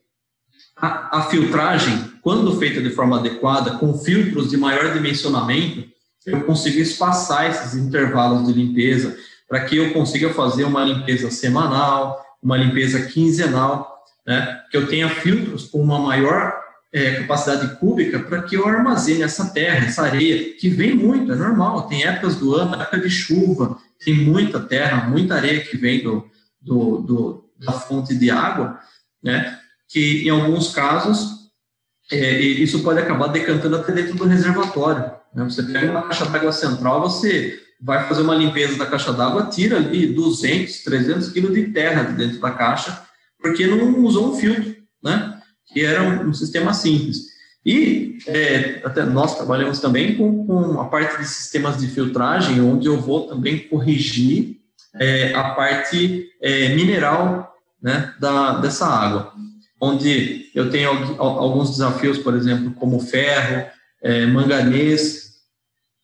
[0.77, 5.89] a, a filtragem, quando feita de forma adequada, com filtros de maior dimensionamento,
[6.25, 12.23] eu consigo espaçar esses intervalos de limpeza para que eu consiga fazer uma limpeza semanal,
[12.41, 13.98] uma limpeza quinzenal,
[14.29, 14.61] né?
[14.69, 16.53] que eu tenha filtros com uma maior
[16.93, 21.35] é, capacidade cúbica para que eu armazene essa terra, essa areia, que vem muito, é
[21.35, 26.03] normal, tem épocas do ano, época de chuva, tem muita terra, muita areia que vem
[26.03, 26.29] do,
[26.61, 28.79] do, do da fonte de água,
[29.23, 29.57] né?
[29.87, 31.49] que em alguns casos
[32.11, 35.11] é, isso pode acabar decantando até dentro do reservatório.
[35.33, 35.43] Né?
[35.45, 39.77] Você pega uma caixa d'água central, você vai fazer uma limpeza da caixa d'água, tira
[39.77, 43.08] ali 200, 300 quilos de terra de dentro da caixa,
[43.41, 45.39] porque não usou um filtro, né?
[45.67, 47.29] Que era um, um sistema simples.
[47.65, 52.87] E é, até nós trabalhamos também com, com, a parte de sistemas de filtragem, onde
[52.87, 54.57] eu vou também corrigir
[54.95, 59.33] é, a parte é, mineral né, da, dessa água,
[59.79, 63.67] onde eu tenho alguns desafios, por exemplo, como ferro,
[64.01, 65.29] é, manganês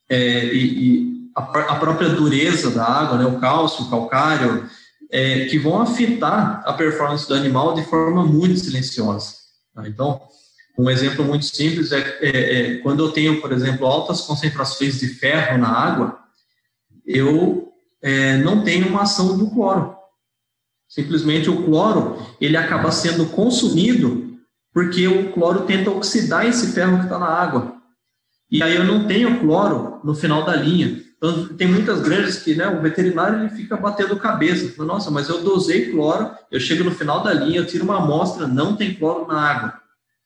[0.10, 4.70] é, e, e a, a, própria dureza da água, né, o cálcio, o calcário,
[5.12, 9.36] é, que vão afetar a performance do animal de forma muito silenciosa.
[9.74, 9.88] Tá?
[9.88, 10.22] Então,
[10.78, 15.08] um exemplo muito simples é, é, é, quando eu tenho, por exemplo, altas concentrações de
[15.08, 16.20] ferro na água,
[17.06, 19.96] eu é, não tenho uma ação do cloro.
[20.88, 24.38] Simplesmente o cloro ele acaba sendo consumido
[24.74, 27.76] porque o cloro tenta oxidar esse ferro que está na água.
[28.52, 31.02] E aí eu não tenho cloro no final da linha.
[31.18, 34.70] Então, tem muitas granjas que né, o veterinário ele fica batendo cabeça.
[34.74, 37.98] Fala, Nossa, mas eu dosei cloro, eu chego no final da linha, eu tiro uma
[37.98, 39.82] amostra, não tem cloro na água.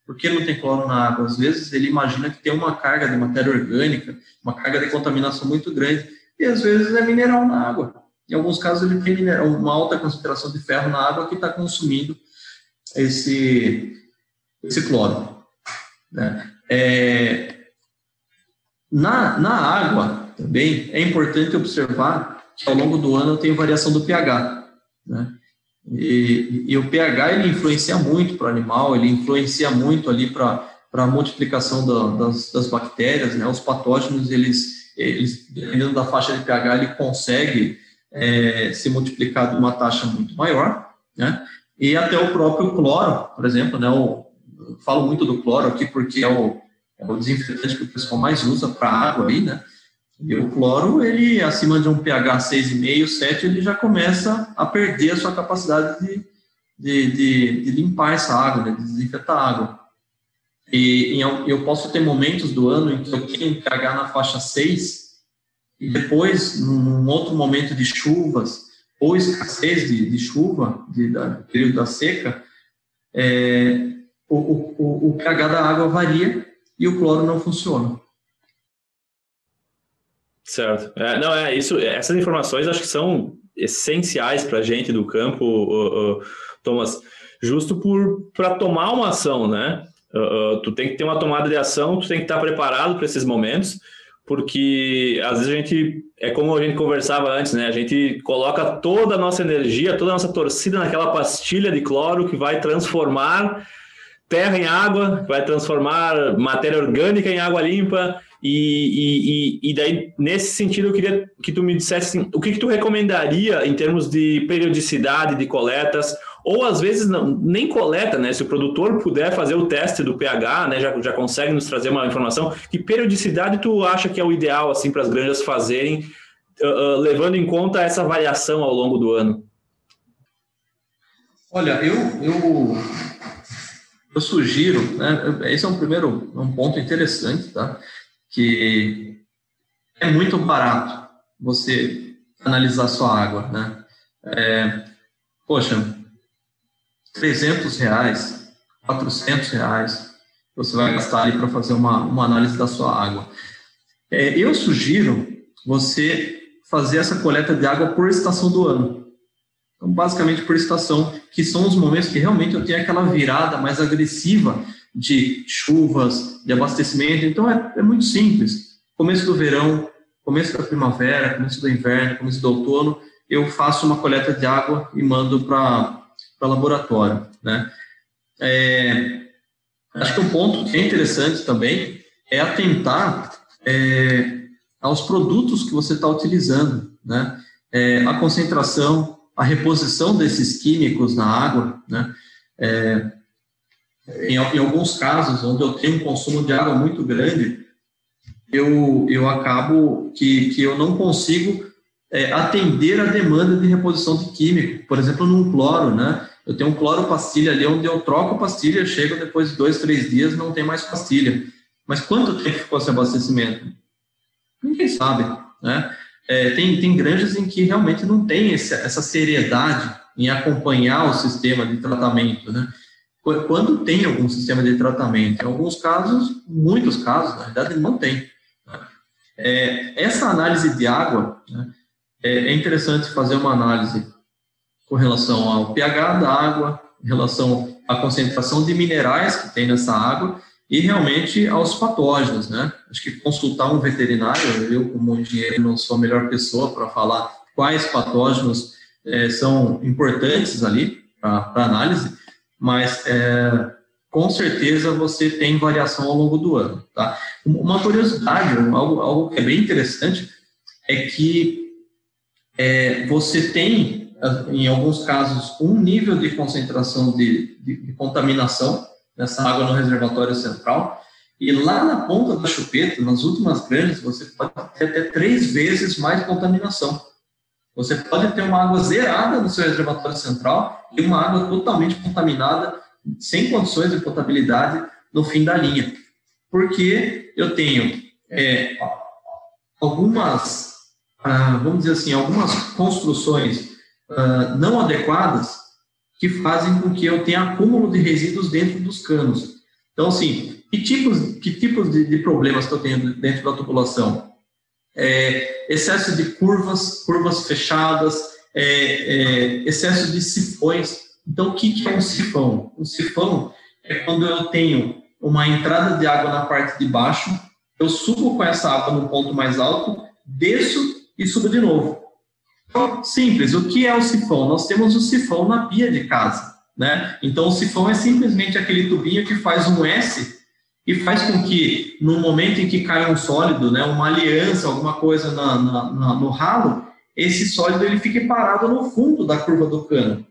[0.06, 1.26] Por que não tem cloro na água?
[1.26, 5.48] Às vezes ele imagina que tem uma carga de matéria orgânica, uma carga de contaminação
[5.48, 7.94] muito grande, e às vezes é mineral na água.
[8.28, 11.50] Em alguns casos ele tem mineral, uma alta concentração de ferro na água que está
[11.50, 12.18] consumindo
[12.96, 13.94] esse,
[14.64, 15.44] esse cloro.
[16.12, 16.52] Né?
[16.68, 17.56] É,
[18.92, 24.02] na, na água, também é importante observar que ao longo do ano tem variação do
[24.02, 24.70] pH,
[25.06, 25.34] né?
[25.92, 30.70] E, e, o pH ele influencia muito para o animal, ele influencia muito ali para
[30.94, 33.48] a multiplicação da, das, das, bactérias, né?
[33.48, 37.80] Os patógenos, eles, eles, dependendo da faixa de pH, ele consegue
[38.12, 41.44] é, se multiplicar de uma taxa muito maior, né?
[41.78, 43.88] E até o próprio cloro, por exemplo, né?
[43.88, 44.28] Eu
[44.86, 46.58] falo muito do cloro aqui porque é o,
[47.00, 49.64] é o desinfetante que o pessoal mais usa para água aí, né?
[50.22, 55.12] E o cloro, ele, acima de um pH 6,5, 7, ele já começa a perder
[55.12, 56.26] a sua capacidade de,
[56.78, 59.80] de, de, de limpar essa água, né, de desinfetar a água.
[60.72, 65.10] E, eu posso ter momentos do ano em que eu tenho pH na faixa 6,
[65.80, 68.68] e depois, num outro momento de chuvas,
[69.00, 72.44] ou escassez de, de chuva, de, da, período da seca,
[73.14, 73.94] é,
[74.28, 76.46] o, o, o pH da água varia
[76.78, 78.00] e o cloro não funciona.
[80.50, 80.92] Certo.
[81.00, 81.78] É, não, é isso.
[81.78, 86.24] Essas informações acho que são essenciais para a gente do campo, uh, uh,
[86.64, 87.00] Thomas,
[87.40, 87.80] justo
[88.34, 89.84] para tomar uma ação, né?
[90.12, 93.06] Uh, tu tem que ter uma tomada de ação, tu tem que estar preparado para
[93.06, 93.80] esses momentos,
[94.26, 97.68] porque às vezes a gente é como a gente conversava antes, né?
[97.68, 102.28] A gente coloca toda a nossa energia, toda a nossa torcida naquela pastilha de cloro
[102.28, 103.68] que vai transformar
[104.28, 110.56] terra em água, vai transformar matéria orgânica em água limpa e, e, e, daí, nesse
[110.56, 114.10] sentido, eu queria que tu me dissesse assim, o que, que tu recomendaria em termos
[114.10, 118.32] de periodicidade de coletas, ou às vezes não, nem coleta, né?
[118.32, 120.80] Se o produtor puder fazer o teste do pH, né?
[120.80, 122.54] Já, já consegue nos trazer uma informação.
[122.72, 126.10] Que periodicidade tu acha que é o ideal assim para as granjas fazerem,
[126.62, 129.44] uh, uh, levando em conta essa variação ao longo do ano?
[131.52, 132.78] Olha, eu, eu,
[134.16, 135.40] eu sugiro, né?
[135.52, 137.78] Esse é um primeiro um ponto interessante, tá?
[138.30, 139.26] Que
[140.00, 143.86] é muito barato você analisar sua água, né?
[144.26, 144.86] É,
[145.48, 145.76] poxa,
[147.14, 148.52] 300 reais,
[148.86, 150.16] 400 reais,
[150.56, 153.30] você vai gastar ali para fazer uma, uma análise da sua água.
[154.12, 155.28] É, eu sugiro
[155.66, 156.40] você
[156.70, 159.09] fazer essa coleta de água por estação do ano.
[159.80, 163.80] Então, basicamente por estação, que são os momentos que realmente eu tenho aquela virada mais
[163.80, 164.62] agressiva
[164.94, 167.26] de chuvas, de abastecimento.
[167.26, 168.80] Então é, é muito simples.
[168.98, 169.90] Começo do verão,
[170.22, 174.90] começo da primavera, começo do inverno, começo do outono, eu faço uma coleta de água
[174.94, 176.04] e mando para
[176.42, 177.72] laboratório, né?
[178.42, 179.22] É,
[179.96, 183.32] acho que um ponto que é interessante também é atentar
[183.66, 184.40] é,
[184.82, 187.40] aos produtos que você está utilizando, né?
[187.72, 192.14] É, a concentração, a reposição desses químicos na água, né?
[192.60, 193.10] É,
[194.28, 197.66] em, em, alguns casos, onde eu tenho um consumo de água muito grande,
[198.52, 201.66] eu, eu acabo que, que eu não consigo
[202.12, 204.86] é, atender a demanda de reposição de químico.
[204.88, 206.28] Por exemplo, num cloro, né?
[206.46, 210.10] Eu tenho um cloro pastilha ali, onde eu troco pastilha, chego depois de dois, três
[210.10, 211.46] dias, não tem mais pastilha.
[211.88, 213.66] Mas quanto tempo ficou esse abastecimento?
[214.62, 215.24] Ninguém sabe,
[215.64, 215.96] né?
[216.30, 221.14] É, tem, tem granjas em que realmente não tem esse, essa seriedade em acompanhar o
[221.16, 222.72] sistema de tratamento, né?
[223.24, 228.30] Quando tem algum sistema de tratamento, em alguns casos, muitos casos, na verdade, não tem.
[228.66, 228.80] Né?
[229.38, 231.68] É, essa análise de água, né,
[232.24, 234.08] é, é interessante fazer uma análise
[234.88, 239.94] com relação ao pH da água, em relação à concentração de minerais que tem nessa
[239.94, 240.40] água
[240.70, 242.72] e realmente aos patógenos, né?
[242.90, 247.34] Acho que consultar um veterinário, eu como engenheiro não sou a melhor pessoa para falar
[247.56, 252.16] quais patógenos é, são importantes ali para análise,
[252.60, 253.72] mas é,
[254.12, 257.18] com certeza você tem variação ao longo do ano, tá?
[257.44, 260.30] Uma curiosidade, algo, algo que é bem interessante,
[260.88, 261.68] é que
[262.58, 264.16] é, você tem,
[264.52, 268.86] em alguns casos, um nível de concentração de, de, de contaminação
[269.20, 271.04] nessa água no reservatório central,
[271.38, 275.98] e lá na ponta da chupeta, nas últimas grandes, você pode ter até três vezes
[275.98, 277.02] mais contaminação.
[277.76, 282.82] Você pode ter uma água zerada no seu reservatório central e uma água totalmente contaminada,
[283.20, 285.94] sem condições de potabilidade no fim da linha.
[286.50, 288.78] Porque eu tenho é,
[289.82, 290.76] algumas,
[291.24, 293.70] ah, vamos dizer assim, algumas construções
[294.10, 295.69] ah, não adequadas
[296.20, 299.56] que fazem com que eu tenha acúmulo de resíduos dentro dos canos.
[299.94, 304.34] Então, assim, que tipos, que tipos de, de problemas que eu tenho dentro da tubulação?
[304.96, 308.22] É, excesso de curvas, curvas fechadas,
[308.54, 311.00] é, é, excesso de sifões.
[311.26, 312.74] Então, o que, que é um sifão?
[312.78, 313.54] Um sifão
[313.84, 317.30] é quando eu tenho uma entrada de água na parte de baixo,
[317.80, 320.80] eu subo com essa água no ponto mais alto, desço
[321.18, 321.99] e subo de novo.
[323.04, 324.48] Simples, o que é o sifão?
[324.48, 327.18] Nós temos o sifão na pia de casa, né?
[327.24, 330.40] Então, o sifão é simplesmente aquele tubinho que faz um S
[330.86, 334.94] e faz com que, no momento em que cai um sólido, né, uma aliança, alguma
[334.94, 339.66] coisa na, na, na, no ralo, esse sólido ele fique parado no fundo da curva
[339.68, 340.26] do cano.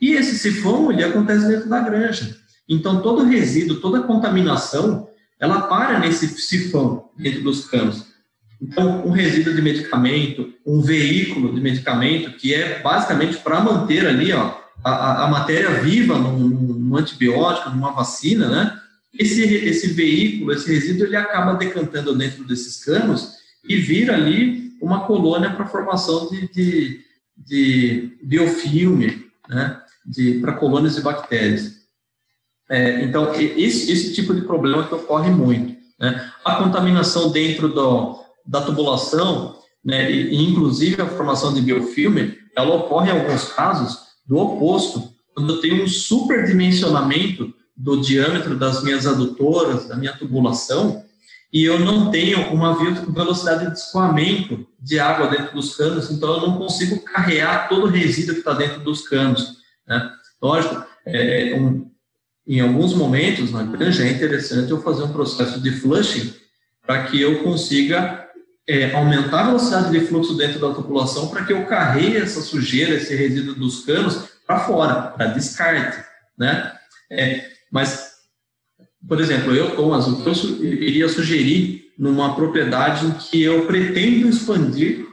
[0.00, 2.36] E esse sifão, ele acontece dentro da granja.
[2.68, 8.13] Então, todo resíduo, toda contaminação, ela para nesse sifão dentro dos canos.
[8.60, 14.32] Então, um resíduo de medicamento, um veículo de medicamento, que é basicamente para manter ali
[14.32, 18.80] ó, a, a matéria viva num, num, antibiótico, numa vacina, né?
[19.18, 23.34] Esse, esse veículo, esse resíduo, ele acaba decantando dentro desses canos
[23.68, 27.00] e vira ali uma colônia para formação de, de,
[27.36, 29.80] de biofilme, né?
[30.40, 31.84] para colônias de bactérias.
[32.68, 35.76] É, então, esse, esse tipo de problema que ocorre muito.
[35.98, 36.30] Né?
[36.44, 43.10] A contaminação dentro do, da tubulação, né, e, inclusive a formação de biofilme, ela ocorre
[43.10, 49.88] em alguns casos do oposto, quando eu tenho um superdimensionamento do diâmetro das minhas adutoras,
[49.88, 51.04] da minha tubulação,
[51.52, 52.76] e eu não tenho uma
[53.12, 57.90] velocidade de escoamento de água dentro dos canos, então eu não consigo carregar todo o
[57.90, 59.58] resíduo que está dentro dos canos.
[59.86, 60.10] Né?
[60.42, 61.90] Lógico, é, um,
[62.46, 66.34] em alguns momentos na granja é interessante eu fazer um processo de flushing
[66.84, 68.23] para que eu consiga
[68.66, 72.94] é, aumentar a velocidade de fluxo dentro da tubulação para que eu carregue essa sujeira,
[72.94, 76.02] esse resíduo dos canos para fora, para descarte,
[76.36, 76.72] né?
[77.10, 78.14] É, mas,
[79.06, 84.28] por exemplo, eu, Thomas, o que eu iria sugerir numa propriedade em que eu pretendo
[84.28, 85.06] expandir,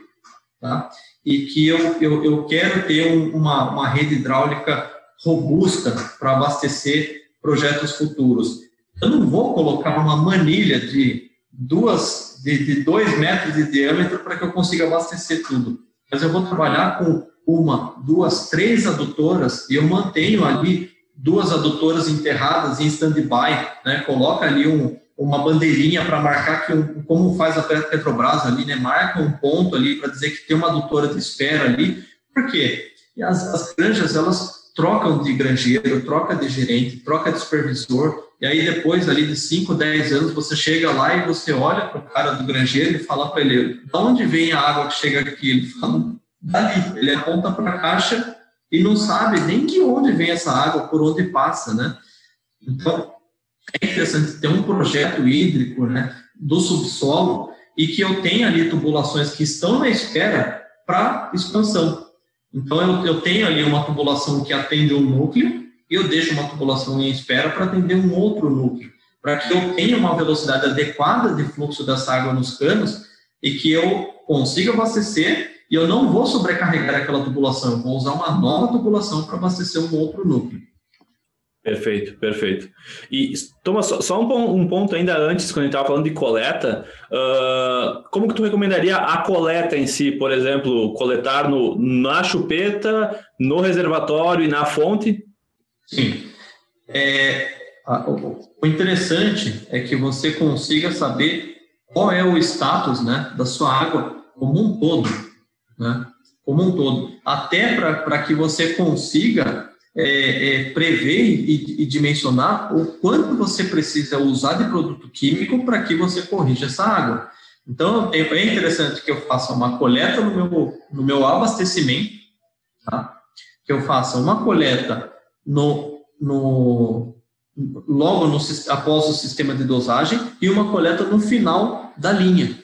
[0.60, 0.90] tá?
[1.24, 4.90] E que eu, eu, eu quero ter um, uma, uma rede hidráulica
[5.24, 8.60] robusta para abastecer projetos futuros.
[9.00, 14.36] Eu não vou colocar uma manilha de duas de, de dois metros de diâmetro para
[14.36, 15.78] que eu consiga abastecer tudo.
[16.10, 22.08] Mas eu vou trabalhar com uma, duas, três adutoras e eu mantenho ali duas adutoras
[22.08, 24.00] enterradas em stand-by, né?
[24.00, 28.76] Coloca ali um, uma bandeirinha para marcar que um, como faz a Petrobras ali, né?
[28.76, 32.04] Marca um ponto ali para dizer que tem uma adutora de espera ali.
[32.34, 32.92] Por quê?
[33.16, 38.46] E as, as granjas elas trocam de granjeiro, troca de gerente, troca de supervisor, e
[38.46, 42.10] aí depois ali de 5, 10 anos você chega lá e você olha para o
[42.10, 45.50] cara do granjeiro e fala para ele, de onde vem a água que chega aqui?
[45.50, 48.36] Ele fala, dali, ele aponta para a caixa
[48.70, 51.96] e não sabe nem de onde vem essa água, por onde passa, né?
[52.66, 53.12] Então,
[53.80, 59.32] é interessante ter um projeto hídrico, né, do subsolo e que eu tenha ali tubulações
[59.32, 62.11] que estão na espera para expansão.
[62.54, 66.48] Então, eu, eu tenho ali uma tubulação que atende um núcleo e eu deixo uma
[66.48, 68.90] tubulação em espera para atender um outro núcleo,
[69.20, 73.06] para que eu tenha uma velocidade adequada de fluxo dessa água nos canos
[73.42, 78.12] e que eu consiga abastecer e eu não vou sobrecarregar aquela tubulação, eu vou usar
[78.12, 80.60] uma nova tubulação para abastecer um outro núcleo.
[81.62, 82.68] Perfeito, perfeito.
[83.08, 86.10] E, Thomas, só, só um, um, ponto ainda antes, quando a gente estava falando de
[86.10, 90.10] coleta, uh, como que tu recomendaria a coleta em si?
[90.10, 95.24] Por exemplo, coletar no, na chupeta, no reservatório e na fonte?
[95.86, 96.24] Sim.
[96.88, 97.48] É,
[98.08, 103.72] o, o interessante é que você consiga saber qual é o status né, da sua
[103.72, 105.08] água como um todo,
[105.78, 106.06] né?
[106.44, 107.12] Como um todo.
[107.24, 114.18] Até para que você consiga é, é, prever e, e, dimensionar o quanto você precisa
[114.18, 117.30] usar de produto químico para que você corrija essa água.
[117.68, 122.14] Então, é, é interessante que eu faça uma coleta no meu, no meu abastecimento,
[122.86, 123.20] tá?
[123.64, 125.12] que eu faça uma coleta
[125.46, 127.14] no, no,
[127.86, 128.38] logo no,
[128.68, 132.58] após o sistema de dosagem e uma coleta no final da linha.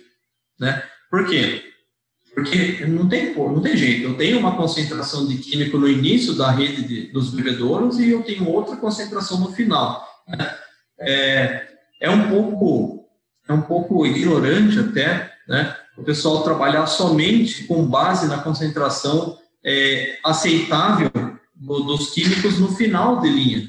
[0.58, 0.82] Né?
[1.10, 1.67] Por quê?
[2.38, 4.04] Porque não tem, não tem jeito.
[4.04, 8.22] Eu tenho uma concentração de químico no início da rede de, dos bebedouros e eu
[8.22, 10.06] tenho outra concentração no final.
[10.28, 10.54] Né?
[11.00, 11.68] É,
[12.00, 13.08] é um pouco
[13.48, 15.74] é um pouco ignorante até, né?
[15.96, 21.10] O pessoal trabalhar somente com base na concentração é, aceitável
[21.56, 23.68] do, dos químicos no final de linha.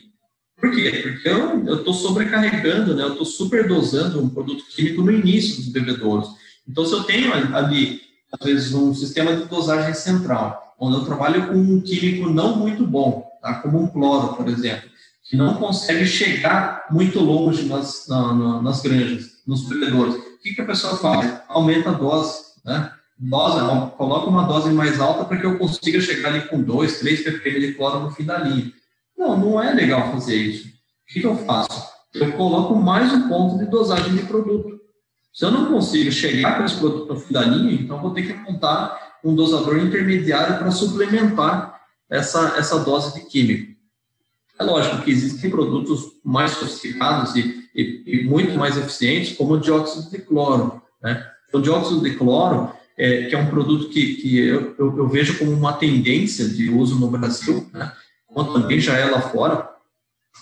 [0.58, 0.92] Por quê?
[1.02, 3.04] Porque eu estou sobrecarregando, né?
[3.04, 6.28] Eu estou superdosando um produto químico no início dos bebedouros.
[6.68, 11.48] Então, se eu tenho ali às vezes, um sistema de dosagem central, onde eu trabalho
[11.48, 13.56] com um químico não muito bom, tá?
[13.56, 14.90] como um cloro, por exemplo,
[15.24, 20.16] que não consegue chegar muito longe nas, na, na, nas granjas, nos bebedouros.
[20.16, 21.42] O que, que a pessoa faz?
[21.48, 22.92] Aumenta a dose, né?
[23.22, 23.60] Dose,
[23.98, 27.60] coloca uma dose mais alta para que eu consiga chegar ali com 2, 3 ppm
[27.60, 28.72] de cloro no fim da linha.
[29.18, 30.68] Não, não é legal fazer isso.
[30.68, 31.90] O que, que eu faço?
[32.14, 34.79] Eu coloco mais um ponto de dosagem de produto.
[35.34, 38.24] Se eu não consigo chegar com esse produto no fim da linha, então vou ter
[38.24, 43.80] que montar um dosador intermediário para suplementar essa, essa dose de químico.
[44.60, 49.60] É lógico que existem produtos mais sofisticados e, e, e muito mais eficientes, como o
[49.60, 50.82] dióxido de cloro.
[51.02, 51.26] Né?
[51.54, 55.38] O dióxido de cloro, é, que é um produto que, que eu, eu, eu, vejo
[55.40, 57.94] como uma tendência de uso no Brasil, né?
[58.28, 59.70] como também já é lá fora,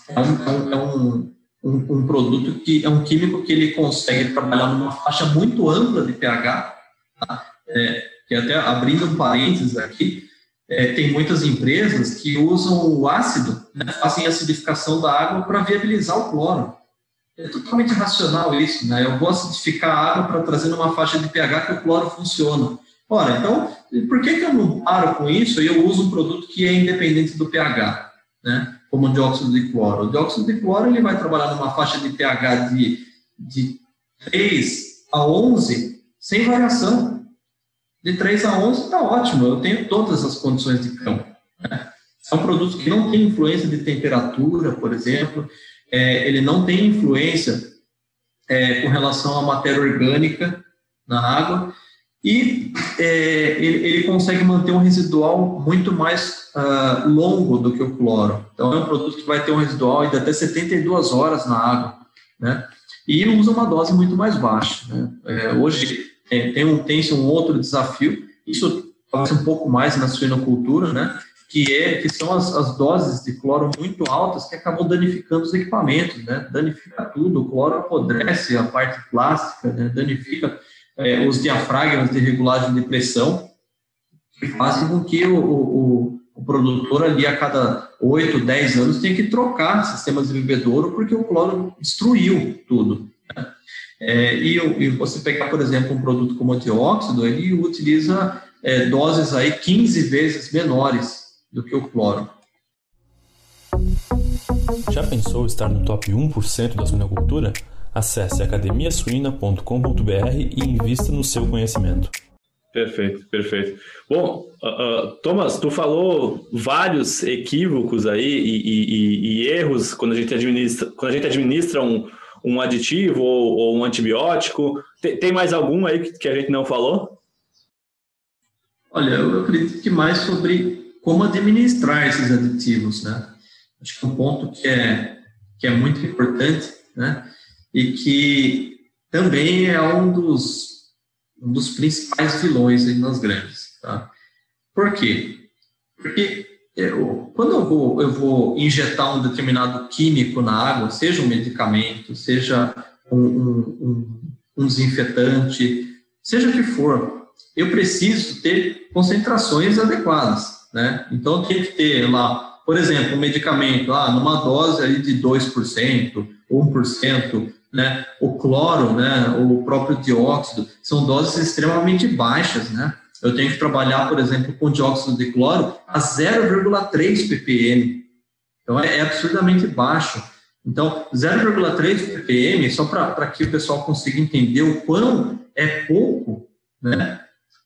[0.08, 1.37] é um, é um, é
[1.68, 6.04] um, um, produto que é um químico que ele consegue trabalhar numa faixa muito ampla
[6.04, 6.74] de pH,
[7.20, 7.46] tá?
[7.68, 10.28] é, que até abrindo um parênteses aqui,
[10.68, 16.18] é, tem muitas empresas que usam o ácido, né, fazem acidificação da água para viabilizar
[16.18, 16.74] o cloro.
[17.36, 19.04] É totalmente racional isso, né?
[19.04, 22.76] Eu vou acidificar a água para trazer numa faixa de pH que o cloro funciona.
[23.08, 23.72] Ora, então,
[24.08, 26.72] por que, que eu não paro com isso e eu uso um produto que é
[26.72, 28.07] independente do pH,
[28.42, 28.78] né?
[28.90, 30.04] como o dióxido de cloro.
[30.04, 33.06] O dióxido de cloro ele vai trabalhar numa faixa de pH de,
[33.38, 33.80] de
[34.24, 37.26] 3 a 11 sem variação.
[38.02, 41.24] De 3 a 11 está ótimo, eu tenho todas as condições de campo.
[41.60, 41.90] Né?
[42.32, 45.48] Um produto que não tem influência de temperatura, por exemplo,
[45.90, 47.60] é, ele não tem influência
[48.48, 50.64] é, com relação à matéria orgânica
[51.06, 51.74] na água,
[52.22, 57.96] e é, ele, ele, consegue manter um residual muito mais uh, longo do que o
[57.96, 58.44] cloro.
[58.54, 61.94] Então, é um produto que vai ter um residual de até 72 horas na água,
[62.40, 62.66] né?
[63.06, 64.92] E usa uma dose muito mais baixa.
[64.92, 65.10] Né?
[65.26, 70.08] É, hoje é, tem um, tem um outro desafio, isso talvez um pouco mais na
[70.08, 71.18] suinocultura, né?
[71.48, 75.54] Que, é, que são as, as doses de cloro muito altas que acabam danificando os
[75.54, 76.46] equipamentos, né?
[76.52, 79.88] Danifica tudo, o cloro apodrece a parte plástica, né?
[79.88, 80.58] danifica
[80.98, 83.48] é, os diafragmas de regulagem de pressão,
[84.38, 89.14] que fazem com que o, o, o produtor ali a cada 8, 10 anos tenha
[89.14, 93.08] que trocar sistemas de bebedouro porque o cloro destruiu tudo.
[93.34, 93.46] Né?
[94.00, 98.86] É, e, e, você pegar, por exemplo, um produto como o dióxido, ele utiliza é,
[98.86, 102.28] doses aí 15 vezes menores do que o cloro.
[104.90, 107.52] Já pensou estar no top 1% da suinocultura?
[107.98, 109.60] Acesse academiasuina.com.br
[110.36, 112.08] e invista no seu conhecimento.
[112.72, 113.80] Perfeito, perfeito.
[114.08, 120.14] Bom, uh, uh, Thomas, tu falou vários equívocos aí e, e, e, erros quando a
[120.14, 122.08] gente administra, quando a gente administra um,
[122.44, 124.80] um aditivo ou, ou um antibiótico.
[125.02, 127.20] Tem, tem, mais algum aí que, que a gente não falou?
[128.92, 133.28] Olha, eu acredito que mais sobre como administrar esses aditivos, né?
[133.82, 135.18] Acho que um ponto que é,
[135.58, 137.28] que é muito importante, né?
[137.72, 138.76] E que
[139.10, 140.88] também é um dos,
[141.40, 143.78] um dos principais vilões aí nas grandes.
[143.80, 144.10] Tá?
[144.74, 145.38] Por quê?
[145.96, 146.46] Porque
[146.76, 152.14] eu, quando eu vou, eu vou injetar um determinado químico na água, seja um medicamento,
[152.14, 152.74] seja
[153.10, 154.20] um, um,
[154.56, 155.88] um, desinfetante,
[156.22, 161.06] seja o que for, eu preciso ter concentrações adequadas, né?
[161.10, 166.28] Então, tem que ter lá, por exemplo, um medicamento, ah, numa dose ali de 2%,
[166.50, 168.04] 1%, né?
[168.20, 169.36] O cloro, né?
[169.38, 172.94] O próprio dióxido, são doses extremamente baixas, né?
[173.22, 178.04] Eu tenho que trabalhar, por exemplo, com dióxido de cloro a 0,3 ppm.
[178.62, 180.22] Então, é, é absurdamente baixo.
[180.64, 186.48] Então, 0,3 ppm, só para que o pessoal consiga entender o quão é pouco,
[186.80, 187.20] né?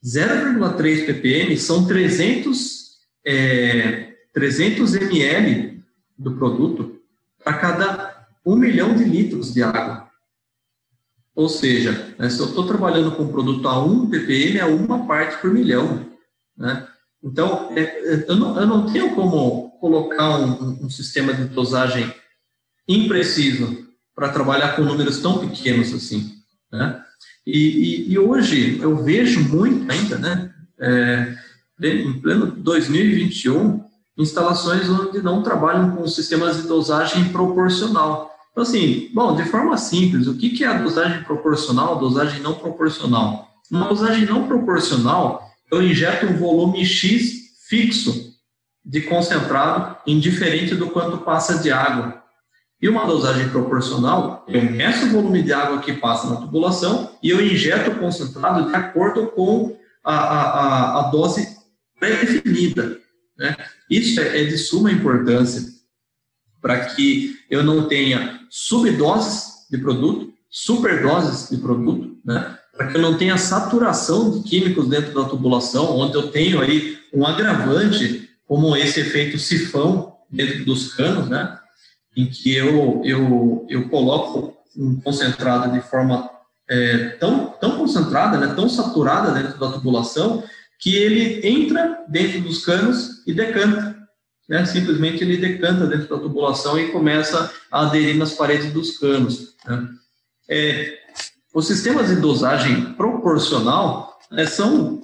[0.04, 5.82] 0,3 ppm são 300, é, 300 ml
[6.18, 7.00] do produto
[7.42, 8.11] para cada
[8.44, 10.10] 1 milhão de litros de água.
[11.34, 15.06] Ou seja, né, se eu estou trabalhando com um produto a 1 ppm, é uma
[15.06, 16.06] parte por milhão.
[16.56, 16.86] Né?
[17.22, 22.12] Então, é, é, eu, não, eu não tenho como colocar um, um sistema de dosagem
[22.86, 26.34] impreciso para trabalhar com números tão pequenos assim.
[26.70, 27.02] Né?
[27.46, 31.34] E, e, e, hoje eu vejo muito ainda, né, é,
[31.82, 33.84] em pleno 2021,
[34.18, 38.31] instalações onde não trabalham com sistemas de dosagem proporcional.
[38.52, 43.48] Então, assim, bom, de forma simples, o que, é a dosagem proporcional, dosagem não proporcional?
[43.70, 47.32] Uma dosagem não proporcional, eu injeto um volume X
[47.66, 48.32] fixo
[48.84, 52.22] de concentrado, indiferente do quanto passa de água.
[52.80, 57.30] E uma dosagem proporcional, eu meço o volume de água que passa na tubulação e
[57.30, 61.48] eu injeto o concentrado de acordo com a, a, a dose
[61.98, 62.98] pré-definida.
[63.38, 63.56] Né?
[63.88, 65.62] Isso é, é de suma importância
[66.62, 72.56] para que eu não tenha subdoses de produto, superdoses de produto, né?
[72.76, 76.96] para que eu não tenha saturação de químicos dentro da tubulação, onde eu tenho aí
[77.12, 81.58] um agravante, como esse efeito sifão dentro dos canos, né?
[82.16, 86.30] em que eu, eu, eu coloco um concentrado de forma
[86.68, 90.42] é, tão, tão concentrada, né, tão saturada dentro da tubulação,
[90.80, 93.91] que ele entra dentro dos canos e decanta.
[94.52, 94.66] Né?
[94.66, 99.54] Simplesmente ele decanta dentro da tubulação e começa a aderir nas paredes dos canos.
[99.66, 99.88] Né?
[100.46, 100.98] É,
[101.54, 105.00] os sistemas de dosagem proporcional é, são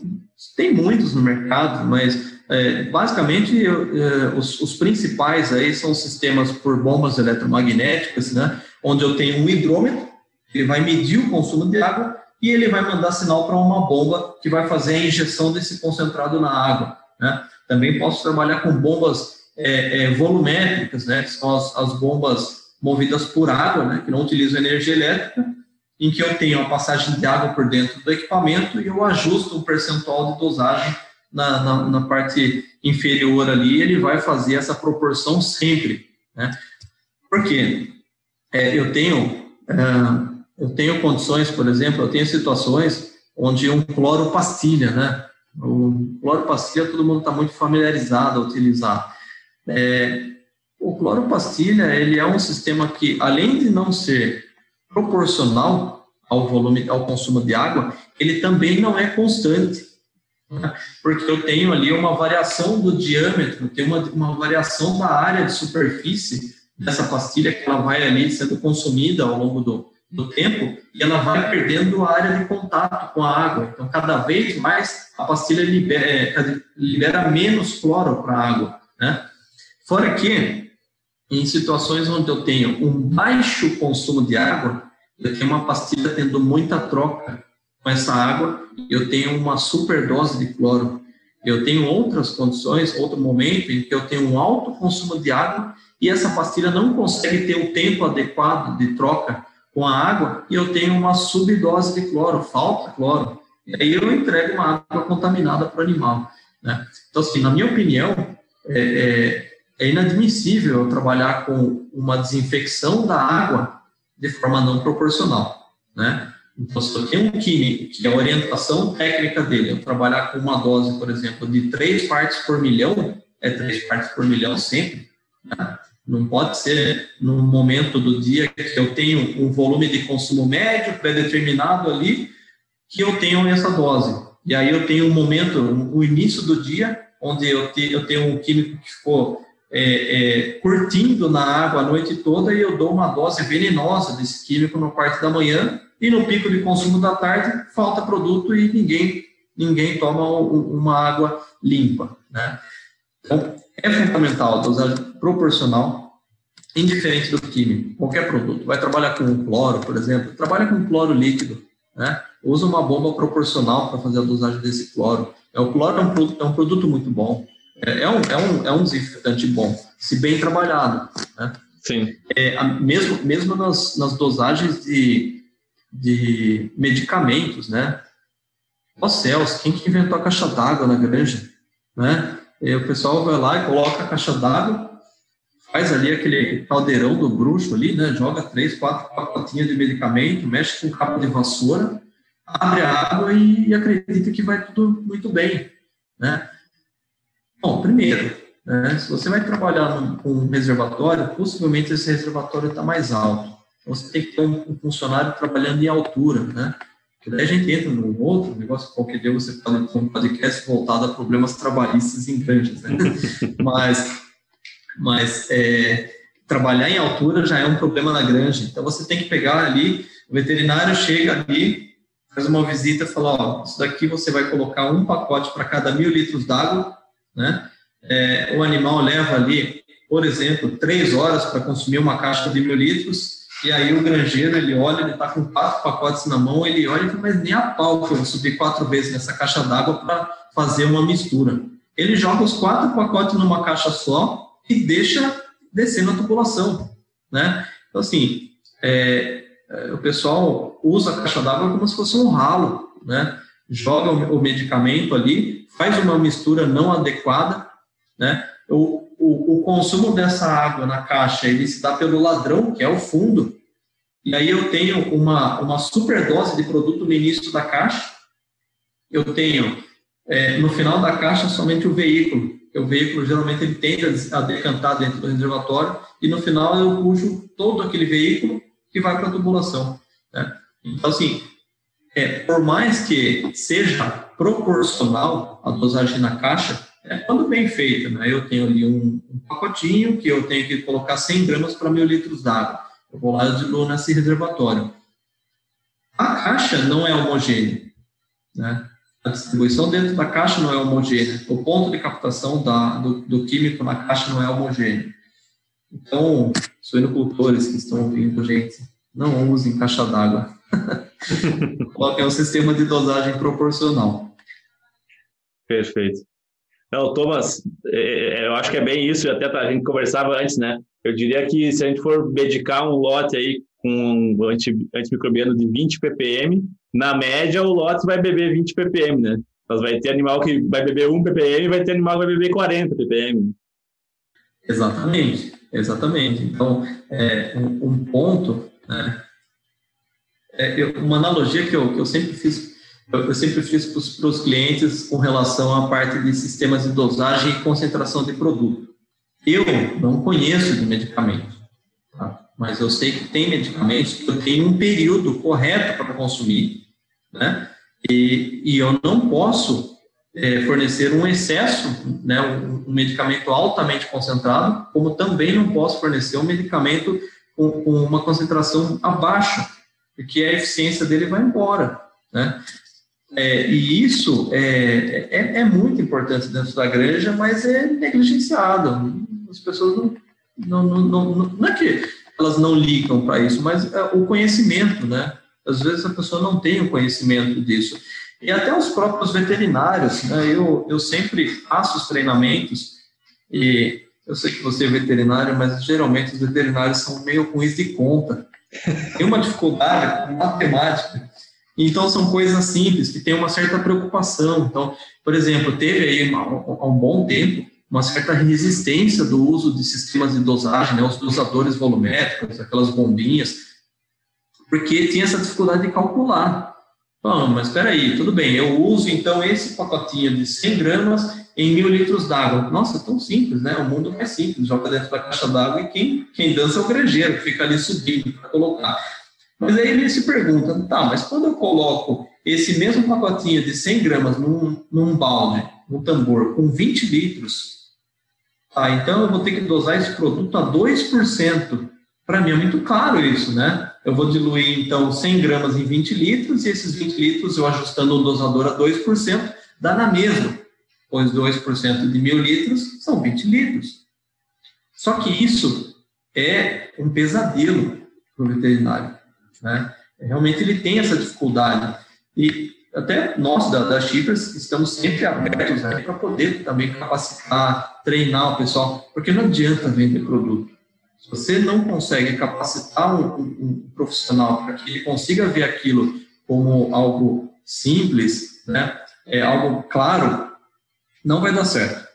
[0.55, 3.71] tem muitos no mercado, mas é, basicamente, é,
[4.37, 8.61] os, os, principais aí são sistemas por bombas eletromagnéticas, né?
[8.83, 10.09] Onde eu tenho um hidrômetro,
[10.55, 14.37] ele vai medir o consumo de água e ele vai mandar sinal para uma bomba
[14.41, 17.43] que vai fazer a injeção desse concentrado na água, né?
[17.67, 21.23] Também posso trabalhar com bombas é, é volumétricas, né?
[21.23, 24.03] Que são as, as bombas movidas por água, né?
[24.05, 25.45] Que não utilizam energia elétrica,
[26.01, 29.59] em que eu tenho a passagem de água por dentro do equipamento e eu ajusto
[29.59, 30.95] o percentual de dosagem
[31.33, 36.07] na, na, na, parte inferior ali, ele vai fazer essa proporção sempre.
[36.35, 36.51] Né?
[37.29, 37.93] Por quê?
[38.53, 39.75] É, eu, tenho, é,
[40.57, 45.25] eu tenho condições, por exemplo, eu tenho situações onde um cloro pastilha, né?
[45.61, 49.18] O cloro pastilha todo mundo está muito familiarizado a utilizar.
[49.69, 50.27] É,
[50.81, 54.45] o cloro pastilha ele é um sistema que, além de não ser
[54.89, 59.89] proporcional ao volume, ao consumo de água, ele também não é constante
[61.03, 65.53] porque eu tenho ali uma variação do diâmetro, tem uma, uma variação da área de
[65.53, 71.03] superfície dessa pastilha que ela vai ali sendo consumida ao longo do, do tempo e
[71.03, 73.71] ela vai perdendo a área de contato com a água.
[73.75, 78.81] Então, cada vez mais a pastilha libera, é, libera menos cloro para a água.
[78.99, 79.28] Né?
[79.89, 80.71] Fora que,
[81.31, 84.83] em situações onde eu tenho um baixo consumo de água,
[85.19, 87.43] eu tenho uma pastilha tendo muita troca
[87.83, 91.01] com essa água, eu tenho uma superdose de cloro.
[91.43, 95.75] Eu tenho outras condições, outro momento em que eu tenho um alto consumo de água
[95.99, 100.55] e essa pastilha não consegue ter o tempo adequado de troca com a água e
[100.55, 103.41] eu tenho uma subdose de cloro, falta cloro.
[103.67, 106.31] E aí eu entrego uma água contaminada para o animal.
[106.63, 106.87] Né?
[107.09, 108.37] Então, assim, na minha opinião,
[108.67, 113.81] é, é, é inadmissível eu trabalhar com uma desinfecção da água
[114.17, 115.73] de forma não proporcional.
[115.97, 116.33] Né?
[116.59, 120.57] Então, se eu tenho um químico que a orientação técnica dele é trabalhar com uma
[120.59, 125.09] dose, por exemplo, de três partes por milhão, é três partes por milhão sempre.
[125.45, 125.79] Né?
[126.05, 130.99] Não pode ser no momento do dia que eu tenho um volume de consumo médio
[130.99, 132.31] pré-determinado ali,
[132.89, 134.27] que eu tenho essa dose.
[134.45, 135.61] E aí eu tenho um momento,
[135.93, 140.53] o início do dia, onde eu, te, eu tenho um químico que ficou é, é,
[140.61, 144.89] curtindo na água a noite toda e eu dou uma dose venenosa desse químico na
[144.89, 149.99] parte da manhã e no pico de consumo da tarde falta produto e ninguém ninguém
[149.99, 152.61] toma uma água limpa, né?
[153.25, 156.21] Então, é fundamental a dosagem proporcional,
[156.77, 158.65] indiferente do químico, qualquer produto.
[158.65, 161.61] Vai trabalhar com cloro, por exemplo, trabalha com cloro líquido,
[161.97, 162.23] né?
[162.43, 165.35] Usa uma bomba proporcional para fazer a dosagem desse cloro.
[165.53, 167.45] É, o cloro é um, é um produto muito bom,
[167.83, 171.09] é, é, um, é, um, é um desinfetante bom, se bem trabalhado,
[171.39, 171.53] né?
[171.81, 172.15] Sim.
[172.37, 175.45] É, a, mesmo mesmo nas, nas dosagens de,
[175.93, 178.01] de medicamentos, né?
[179.01, 181.49] Ó céus, quem que inventou a caixa d'água na granja?
[181.97, 182.39] Né?
[182.61, 185.01] E o pessoal vai lá e coloca a caixa d'água,
[185.73, 188.13] faz ali aquele caldeirão do bruxo ali, né?
[188.15, 192.03] Joga três, quatro pacotinhas de medicamento, mexe com cabo de vassoura,
[192.45, 195.71] abre a água e acredita que vai tudo muito bem,
[196.19, 196.51] né?
[197.61, 203.13] Bom, primeiro, né, se você vai trabalhar com um reservatório, possivelmente esse reservatório está mais
[203.13, 203.57] alto.
[203.81, 206.75] Então, você tem que ter um, funcionário trabalhando em altura, né?
[207.17, 210.67] Porque daí a gente entra num outro negócio, qualquer dia você fala com um podcast
[210.67, 212.97] voltado a problemas trabalhistas em grandes, né?
[213.61, 214.29] mas
[214.99, 216.11] mas é,
[216.47, 218.65] trabalhar em altura já é um problema na granja.
[218.65, 221.91] Então você tem que pegar ali, o veterinário chega ali,
[222.35, 225.93] faz uma visita e fala, ó, isso daqui você vai colocar um pacote para cada
[225.93, 226.97] mil litros d'água,
[227.39, 227.71] né?
[228.03, 232.75] É, o animal leva ali, por exemplo, três horas para consumir uma caixa de mil
[232.75, 236.87] litros, e aí o granjeiro, ele olha, ele está com quatro pacotes na mão, ele
[236.87, 239.63] olha e fala, mas nem a pau que eu vou subir quatro vezes nessa caixa
[239.63, 241.61] d'água para fazer uma mistura.
[241.97, 246.91] Ele joga os quatro pacotes numa caixa só e deixa descer na tubulação,
[247.31, 247.67] né?
[247.89, 248.51] Então, assim,
[248.83, 253.39] é, é o pessoal usa a caixa d'água como se fosse um ralo, né?
[253.69, 257.69] Joga o medicamento ali, faz uma mistura não adequada,
[258.19, 258.49] né?
[258.69, 262.89] O, o, o, consumo dessa água na caixa ele se dá pelo ladrão, que é
[262.89, 263.57] o fundo,
[264.25, 268.13] e aí eu tenho uma, uma superdose de produto no início da caixa,
[269.11, 269.83] eu tenho
[270.27, 274.99] é, no final da caixa somente o veículo, o veículo geralmente ele tende a decantar
[274.99, 278.61] dentro do reservatório, e no final eu puxo todo aquele veículo
[278.91, 279.99] que vai para a tubulação.
[280.33, 280.57] Né?
[280.85, 281.43] Então, assim,
[282.19, 288.31] é, por mais que seja proporcional a dosagem na caixa, é, quando bem feita, né?
[288.31, 292.05] Eu tenho ali um, um, pacotinho que eu tenho que colocar 100 gramas para mil
[292.05, 292.81] litros d'água.
[293.13, 294.93] Eu vou lá e diluo nesse reservatório.
[296.17, 297.83] A caixa não é homogênea,
[298.55, 298.89] né?
[299.25, 301.45] A distribuição dentro da caixa não é homogênea.
[301.49, 305.13] O ponto de captação da, do, do químico na caixa não é homogêneo.
[305.93, 306.53] Então,
[306.83, 308.77] suinocultores que estão ouvindo, gente,
[309.15, 310.53] não usem caixa d'água.
[311.95, 314.35] Coloquem um sistema de dosagem proporcional.
[315.67, 316.21] Perfeito.
[316.91, 320.57] Não, Thomas, é, é, eu acho que é bem isso, até a gente conversava antes,
[320.57, 320.79] né?
[321.05, 325.55] Eu diria que se a gente for medicar um lote aí com um anti, antimicrobiano
[325.55, 329.37] de 20 ppm, na média o lote vai beber 20 ppm, né?
[329.69, 332.35] Mas vai ter animal que vai beber 1 ppm e vai ter animal que vai
[332.35, 333.53] beber 40 ppm.
[334.67, 336.43] Exatamente, exatamente.
[336.43, 339.23] Então, é, um, um ponto, né?
[340.59, 342.77] É, eu, uma analogia que eu, que eu sempre fiz
[343.11, 347.61] eu sempre fiz para os clientes com relação à parte de sistemas de dosagem e
[347.61, 348.89] concentração de produto.
[349.47, 349.65] Eu
[349.99, 351.57] não conheço de medicamento,
[352.13, 352.49] tá?
[352.59, 356.83] mas eu sei que tem medicamentos que eu tenho um período correto para consumir,
[357.33, 357.71] né?
[358.11, 359.97] E, e eu não posso
[360.37, 361.89] é, fornecer um excesso,
[362.23, 367.19] né, um, um, medicamento altamente concentrado, como também não posso fornecer um medicamento
[367.57, 369.78] com, com uma concentração abaixo,
[370.19, 372.01] porque a eficiência dele vai embora.
[372.33, 372.61] Né?
[373.37, 379.25] É, e isso é, é, é, muito importante dentro da granja, mas é negligenciado.
[379.49, 382.03] As pessoas não, não, não, não, não é que
[382.37, 385.39] elas não ligam para isso, mas é o conhecimento, né?
[385.65, 387.97] Às vezes a pessoa não tem o conhecimento disso.
[388.43, 390.53] E até os próprios veterinários, né?
[390.53, 392.99] eu, eu sempre faço os treinamentos,
[393.49, 397.93] e eu sei que você é veterinário, mas geralmente os veterinários são meio ruins de
[397.93, 398.49] conta.
[399.17, 401.29] Tem uma dificuldade com matemática
[401.79, 404.67] então, são coisas simples que têm uma certa preocupação.
[404.67, 409.83] Então, por exemplo, teve aí há um bom tempo uma certa resistência do uso de
[409.83, 413.57] sistemas de dosagem, né, os dosadores volumétricos, aquelas bombinhas,
[414.69, 416.77] porque tinha essa dificuldade de calcular.
[417.23, 421.75] Bom, mas espera aí, tudo bem, eu uso então esse pacotinho de 100 gramas em
[421.75, 422.71] mil litros d'água.
[422.71, 423.77] Nossa, tão simples, né?
[423.79, 426.87] O mundo é simples, joga dentro da caixa d'água e quem, quem dança é o
[426.87, 428.97] granjeiro, que fica ali subindo para colocar.
[429.59, 434.03] Mas aí ele se pergunta, tá, mas quando eu coloco esse mesmo pacotinho de 100
[434.05, 437.89] gramas num, num balde, num tambor, com 20 litros,
[438.73, 441.89] tá, então eu vou ter que dosar esse produto a 2%.
[442.25, 443.91] Para mim é muito claro isso, né?
[444.05, 448.15] Eu vou diluir, então, 100 gramas em 20 litros, e esses 20 litros, eu ajustando
[448.15, 450.68] o dosador a 2%, dá na mesma.
[451.11, 454.07] Pois 2% de mil litros são 20 litros.
[454.95, 455.97] Só que isso
[456.35, 458.03] é um pesadelo
[458.37, 459.17] para o veterinário.
[459.63, 459.95] Né?
[460.21, 461.97] Realmente ele tem essa dificuldade.
[462.37, 468.55] E até nós da, da Chivas estamos sempre abertos né, para poder também capacitar, treinar
[468.55, 470.77] o pessoal, porque não adianta vender produto.
[471.19, 476.15] Se você não consegue capacitar um, um profissional para que ele consiga ver aquilo
[476.47, 480.48] como algo simples, né, é algo claro,
[481.25, 482.07] não vai dar certo.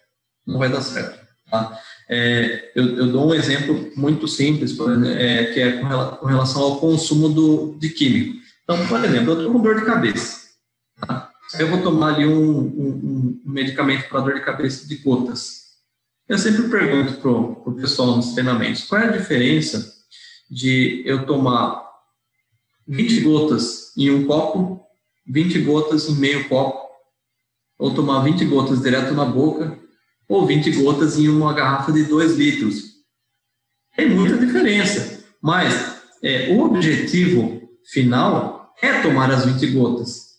[0.46, 1.20] Não vai dar certo.
[1.50, 1.80] Tá?
[2.10, 4.78] É, eu, eu, dou um exemplo muito simples,
[5.18, 8.42] é, que é com relação ao consumo do, de químico.
[8.64, 10.50] Então, por exemplo, eu estou com dor de cabeça.
[11.00, 11.30] Tá?
[11.60, 15.64] Eu vou tomar ali um, um, um medicamento para dor de cabeça de gotas.
[16.28, 19.94] Eu sempre pergunto para o pessoal nos treinamentos, qual é a diferença
[20.50, 21.84] de eu tomar
[22.88, 24.86] 20 gotas em um copo,
[25.28, 26.83] 20 gotas em meio copo,
[27.78, 29.78] ou tomar 20 gotas direto na boca,
[30.28, 32.94] ou 20 gotas em uma garrafa de 2 litros.
[33.96, 37.62] Tem muita diferença, mas é, o objetivo
[37.92, 40.34] final é tomar as 20 gotas.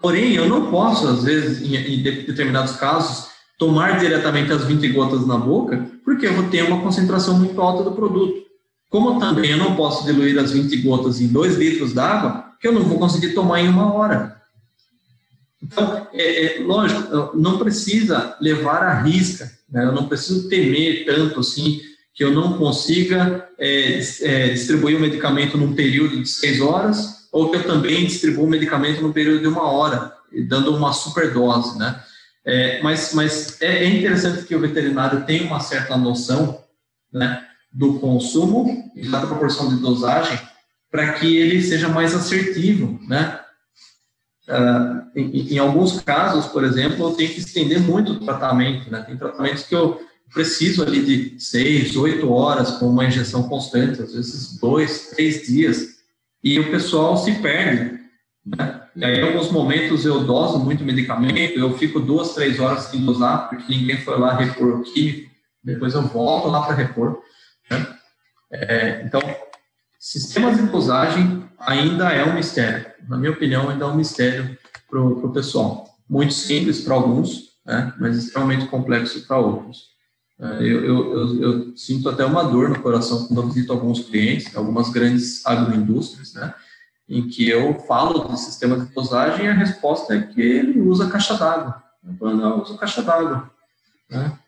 [0.00, 5.26] Porém, eu não posso, às vezes, em, em determinados casos, tomar diretamente as 20 gotas
[5.26, 8.42] na boca, porque eu vou ter uma concentração muito alta do produto.
[8.90, 12.72] Como também eu não posso diluir as 20 gotas em 2 litros d'água, que eu
[12.72, 14.41] não vou conseguir tomar em uma hora.
[15.62, 19.84] Então, é, é, lógico, não precisa levar a risca, né?
[19.84, 21.80] eu não preciso temer tanto assim
[22.14, 27.50] que eu não consiga é, é, distribuir o medicamento num período de seis horas, ou
[27.50, 30.12] que eu também distribua o medicamento num período de uma hora,
[30.46, 32.02] dando uma superdose, né?
[32.44, 36.60] É, mas mas é, é, interessante que o veterinário tenha uma certa noção
[37.12, 37.40] né,
[37.72, 40.38] do consumo e da proporção de dosagem
[40.90, 43.38] para que ele seja mais assertivo, né?
[44.48, 49.02] Uh, em, em, alguns casos, por exemplo, eu tenho que estender muito o tratamento, né?
[49.02, 50.00] Tem tratamentos que eu
[50.32, 55.96] preciso ali de seis, oito horas com uma injeção constante, às vezes dois, três dias,
[56.42, 58.00] e o pessoal se perde,
[58.44, 58.82] né?
[58.94, 63.04] E aí, em alguns momentos, eu doso muito medicamento, eu fico duas, três horas sem
[63.04, 65.30] dosar, porque ninguém foi lá repor o químico,
[65.64, 67.18] depois eu volto lá para repor.
[67.70, 67.86] Né?
[68.50, 69.20] É, então,
[69.98, 72.86] sistemas de dosagem ainda é um mistério.
[73.08, 74.56] Na minha opinião, ainda é um mistério
[74.88, 75.88] para o pessoal.
[76.08, 77.92] Muito simples para alguns, né?
[77.98, 79.92] mas extremamente complexo para outros.
[80.40, 84.00] É, eu, eu, eu, eu, sinto até uma dor no coração quando eu visito alguns
[84.00, 86.52] clientes, algumas grandes agroindústrias, né?
[87.08, 91.10] em que eu falo do sistema de dosagem e a resposta é que ele usa
[91.10, 91.82] caixa d'água.
[92.20, 93.50] Eu não, uso caixa d'água.
[94.10, 94.38] Né?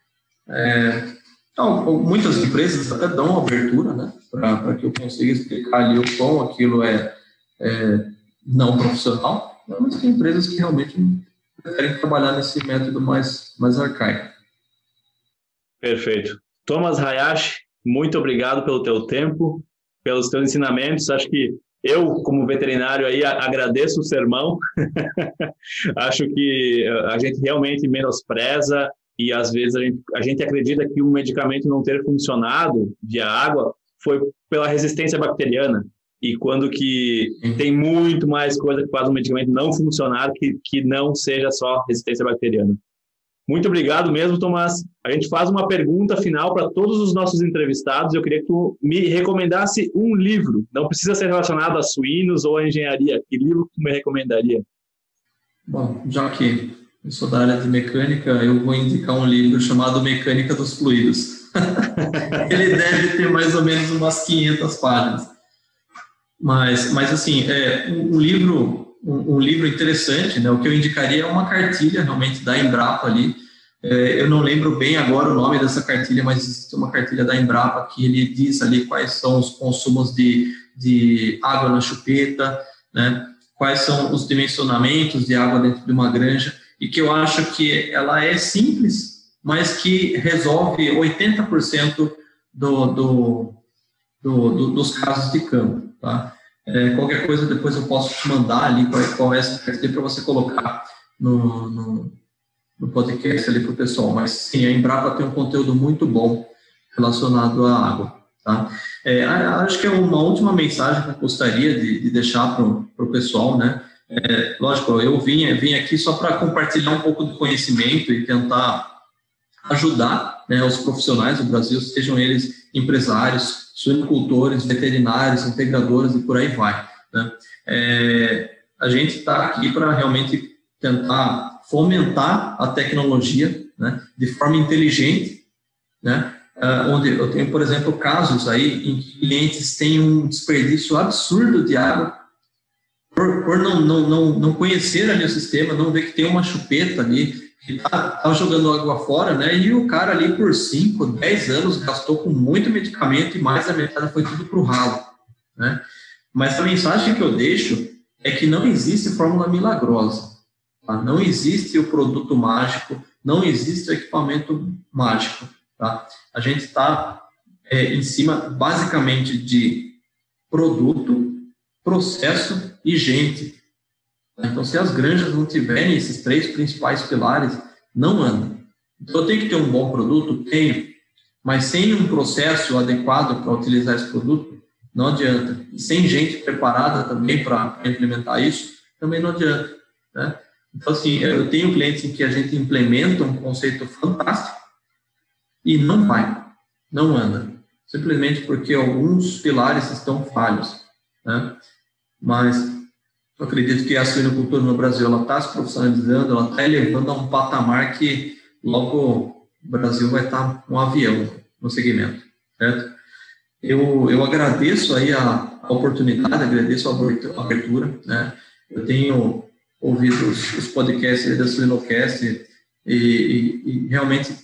[0.48, 1.16] É,
[1.54, 6.42] então, muitas empresas até dão abertura né, para que eu consiga explicar ali o quão
[6.42, 7.16] aquilo é,
[7.60, 8.06] é
[8.44, 10.96] não profissional, mas tem empresas que realmente
[11.62, 14.34] preferem trabalhar nesse método mais, mais arcaico.
[15.80, 16.40] Perfeito.
[16.66, 19.64] Thomas Hayashi, muito obrigado pelo teu tempo,
[20.02, 21.08] pelos teus ensinamentos.
[21.08, 24.58] Acho que eu, como veterinário, aí agradeço o sermão.
[25.96, 31.02] Acho que a gente realmente menospreza e às vezes a gente, a gente acredita que
[31.02, 35.84] um medicamento não ter funcionado via água foi pela resistência bacteriana.
[36.20, 40.82] E quando que tem muito mais coisa que faz um medicamento não funcionar que, que
[40.82, 42.74] não seja só resistência bacteriana.
[43.46, 44.82] Muito obrigado mesmo, Tomás.
[45.04, 48.14] A gente faz uma pergunta final para todos os nossos entrevistados.
[48.14, 50.64] Eu queria que tu me recomendasse um livro.
[50.72, 53.22] Não precisa ser relacionado a suínos ou a engenharia.
[53.28, 54.62] Que livro tu me recomendaria?
[55.66, 56.70] Bom, já que
[57.04, 61.50] eu sou da área de mecânica, eu vou indicar um livro chamado Mecânica dos Fluidos.
[62.50, 65.28] Ele deve ter mais ou menos umas 500 páginas.
[66.40, 70.50] Mas, mas assim, é um, um livro um, um, livro interessante, né?
[70.50, 73.36] O que eu indicaria é uma cartilha realmente da Embrapa ali.
[73.82, 77.36] É, eu não lembro bem agora o nome dessa cartilha, mas existe uma cartilha da
[77.36, 82.58] Embrapa que ele diz ali quais são os consumos de, de água na chupeta,
[82.94, 83.26] né?
[83.54, 87.90] Quais são os dimensionamentos de água dentro de uma granja e que eu acho que
[87.92, 92.12] ela é simples, mas que resolve 80%
[92.52, 93.54] do, do,
[94.22, 96.34] do, do, dos casos de campo, tá?
[96.66, 100.22] É, qualquer coisa depois eu posso te mandar ali qual, qual é essa para você
[100.22, 100.84] colocar
[101.20, 102.12] no, no,
[102.78, 104.10] no podcast ali para o pessoal.
[104.10, 106.48] Mas sim, a Embrapa tem um conteúdo muito bom
[106.96, 108.16] relacionado à água.
[108.42, 108.70] Tá?
[109.04, 112.64] É, acho que é uma última mensagem que eu gostaria de, de deixar para
[113.04, 113.82] o pessoal, né?
[114.08, 118.94] É, lógico, eu vim, vim aqui só para compartilhar um pouco do conhecimento e tentar
[119.70, 126.48] ajudar né, os profissionais do Brasil, sejam eles empresários, suinocultores, veterinários, integradores e por aí
[126.48, 126.88] vai.
[127.12, 127.32] Né?
[127.66, 130.50] É, a gente está aqui para realmente
[130.80, 135.44] tentar fomentar a tecnologia né, de forma inteligente,
[136.02, 140.96] né, uh, onde eu tenho, por exemplo, casos aí em que clientes têm um desperdício
[140.98, 142.23] absurdo de água
[143.14, 146.42] por, por não, não, não, não conhecer ali o sistema, não ver que tem uma
[146.42, 149.56] chupeta ali, que está tá jogando água fora, né?
[149.56, 153.72] E o cara ali por 5, 10 anos gastou com muito medicamento e mais da
[153.72, 155.02] metade foi tudo para o ralo,
[155.56, 155.80] né?
[156.32, 157.88] Mas a mensagem que eu deixo
[158.22, 160.36] é que não existe fórmula milagrosa,
[160.84, 161.00] tá?
[161.00, 165.48] não existe o produto mágico, não existe o equipamento mágico,
[165.78, 166.06] tá?
[166.34, 167.22] A gente está
[167.70, 169.94] é, em cima basicamente de
[170.50, 171.32] produto,
[171.82, 173.62] processo e gente.
[174.38, 177.56] Então, se as granjas não tiverem esses três principais pilares,
[177.94, 178.58] não anda.
[179.00, 180.44] Então, eu tenho que ter um bom produto?
[180.44, 180.92] Tenho.
[181.42, 184.62] Mas sem um processo adequado para utilizar esse produto,
[184.94, 185.66] não adianta.
[185.72, 189.76] E sem gente preparada também para implementar isso, também não adianta.
[190.14, 190.38] Né?
[190.74, 194.56] Então, assim, eu tenho clientes em que a gente implementa um conceito fantástico
[195.64, 196.44] e não vai,
[196.90, 197.52] não anda.
[197.86, 200.80] Simplesmente porque alguns pilares estão falhos.
[201.24, 201.56] Né?
[202.20, 202.56] Mas
[203.44, 207.98] acredito que a suinocultura no Brasil está se profissionalizando, ela está elevando a um patamar
[207.98, 211.28] que logo o Brasil vai estar tá um avião
[211.60, 212.22] no segmento,
[212.58, 212.92] certo?
[213.62, 218.34] Eu, eu agradeço aí a, a oportunidade, agradeço a abertura, né?
[218.70, 219.44] Eu tenho
[219.80, 222.24] ouvido os, os podcasts da Suinocast
[222.84, 224.34] e, e, e realmente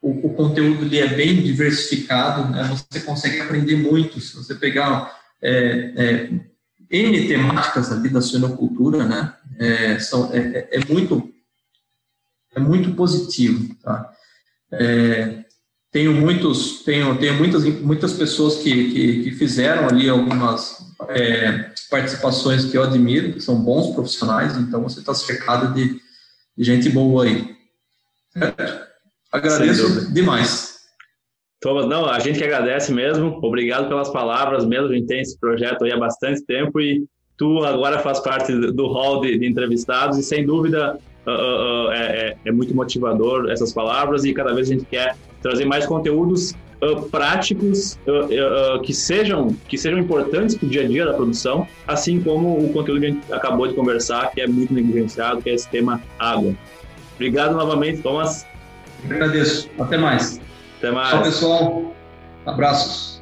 [0.00, 2.64] o, o, conteúdo ali é bem diversificado, né?
[2.90, 6.30] Você consegue aprender muito se você pegar é, é,
[6.90, 9.34] N temáticas ali da suinocultura, né?
[9.58, 11.32] É, são, é, é, é muito
[12.54, 14.10] é muito positivo, tá?
[14.72, 15.44] É,
[15.90, 20.78] tenho muitos tenho, tenho muitas muitas pessoas que, que, que fizeram ali algumas
[21.08, 26.00] é, participações que eu admiro, que são bons profissionais, então você está cercado de,
[26.56, 27.56] de, gente boa aí.
[28.32, 28.88] Certo?
[29.32, 30.67] Agradeço demais.
[31.60, 33.40] Thomas, não, a gente que agradece mesmo.
[33.42, 34.88] Obrigado pelas palavras mesmo.
[34.88, 37.04] A gente tem esse projeto aí há bastante tempo e
[37.36, 42.36] tu agora faz parte do hall de, de entrevistados e sem dúvida uh, uh, é,
[42.44, 46.52] é, muito motivador essas palavras e cada vez a gente quer trazer mais conteúdos
[46.82, 47.96] uh, práticos
[48.84, 52.72] que sejam que sejam importantes para o dia a dia da produção, assim como o
[52.72, 56.00] conteúdo que a gente acabou de conversar, que é muito negligenciado, que é esse tema
[56.18, 56.54] água.
[57.14, 58.46] Obrigado novamente, Thomas.
[59.04, 59.68] agradeço.
[59.78, 60.40] Até mais.
[60.78, 61.10] Até mais.
[61.10, 61.82] Tchau, pessoal.
[62.46, 63.17] Abraços.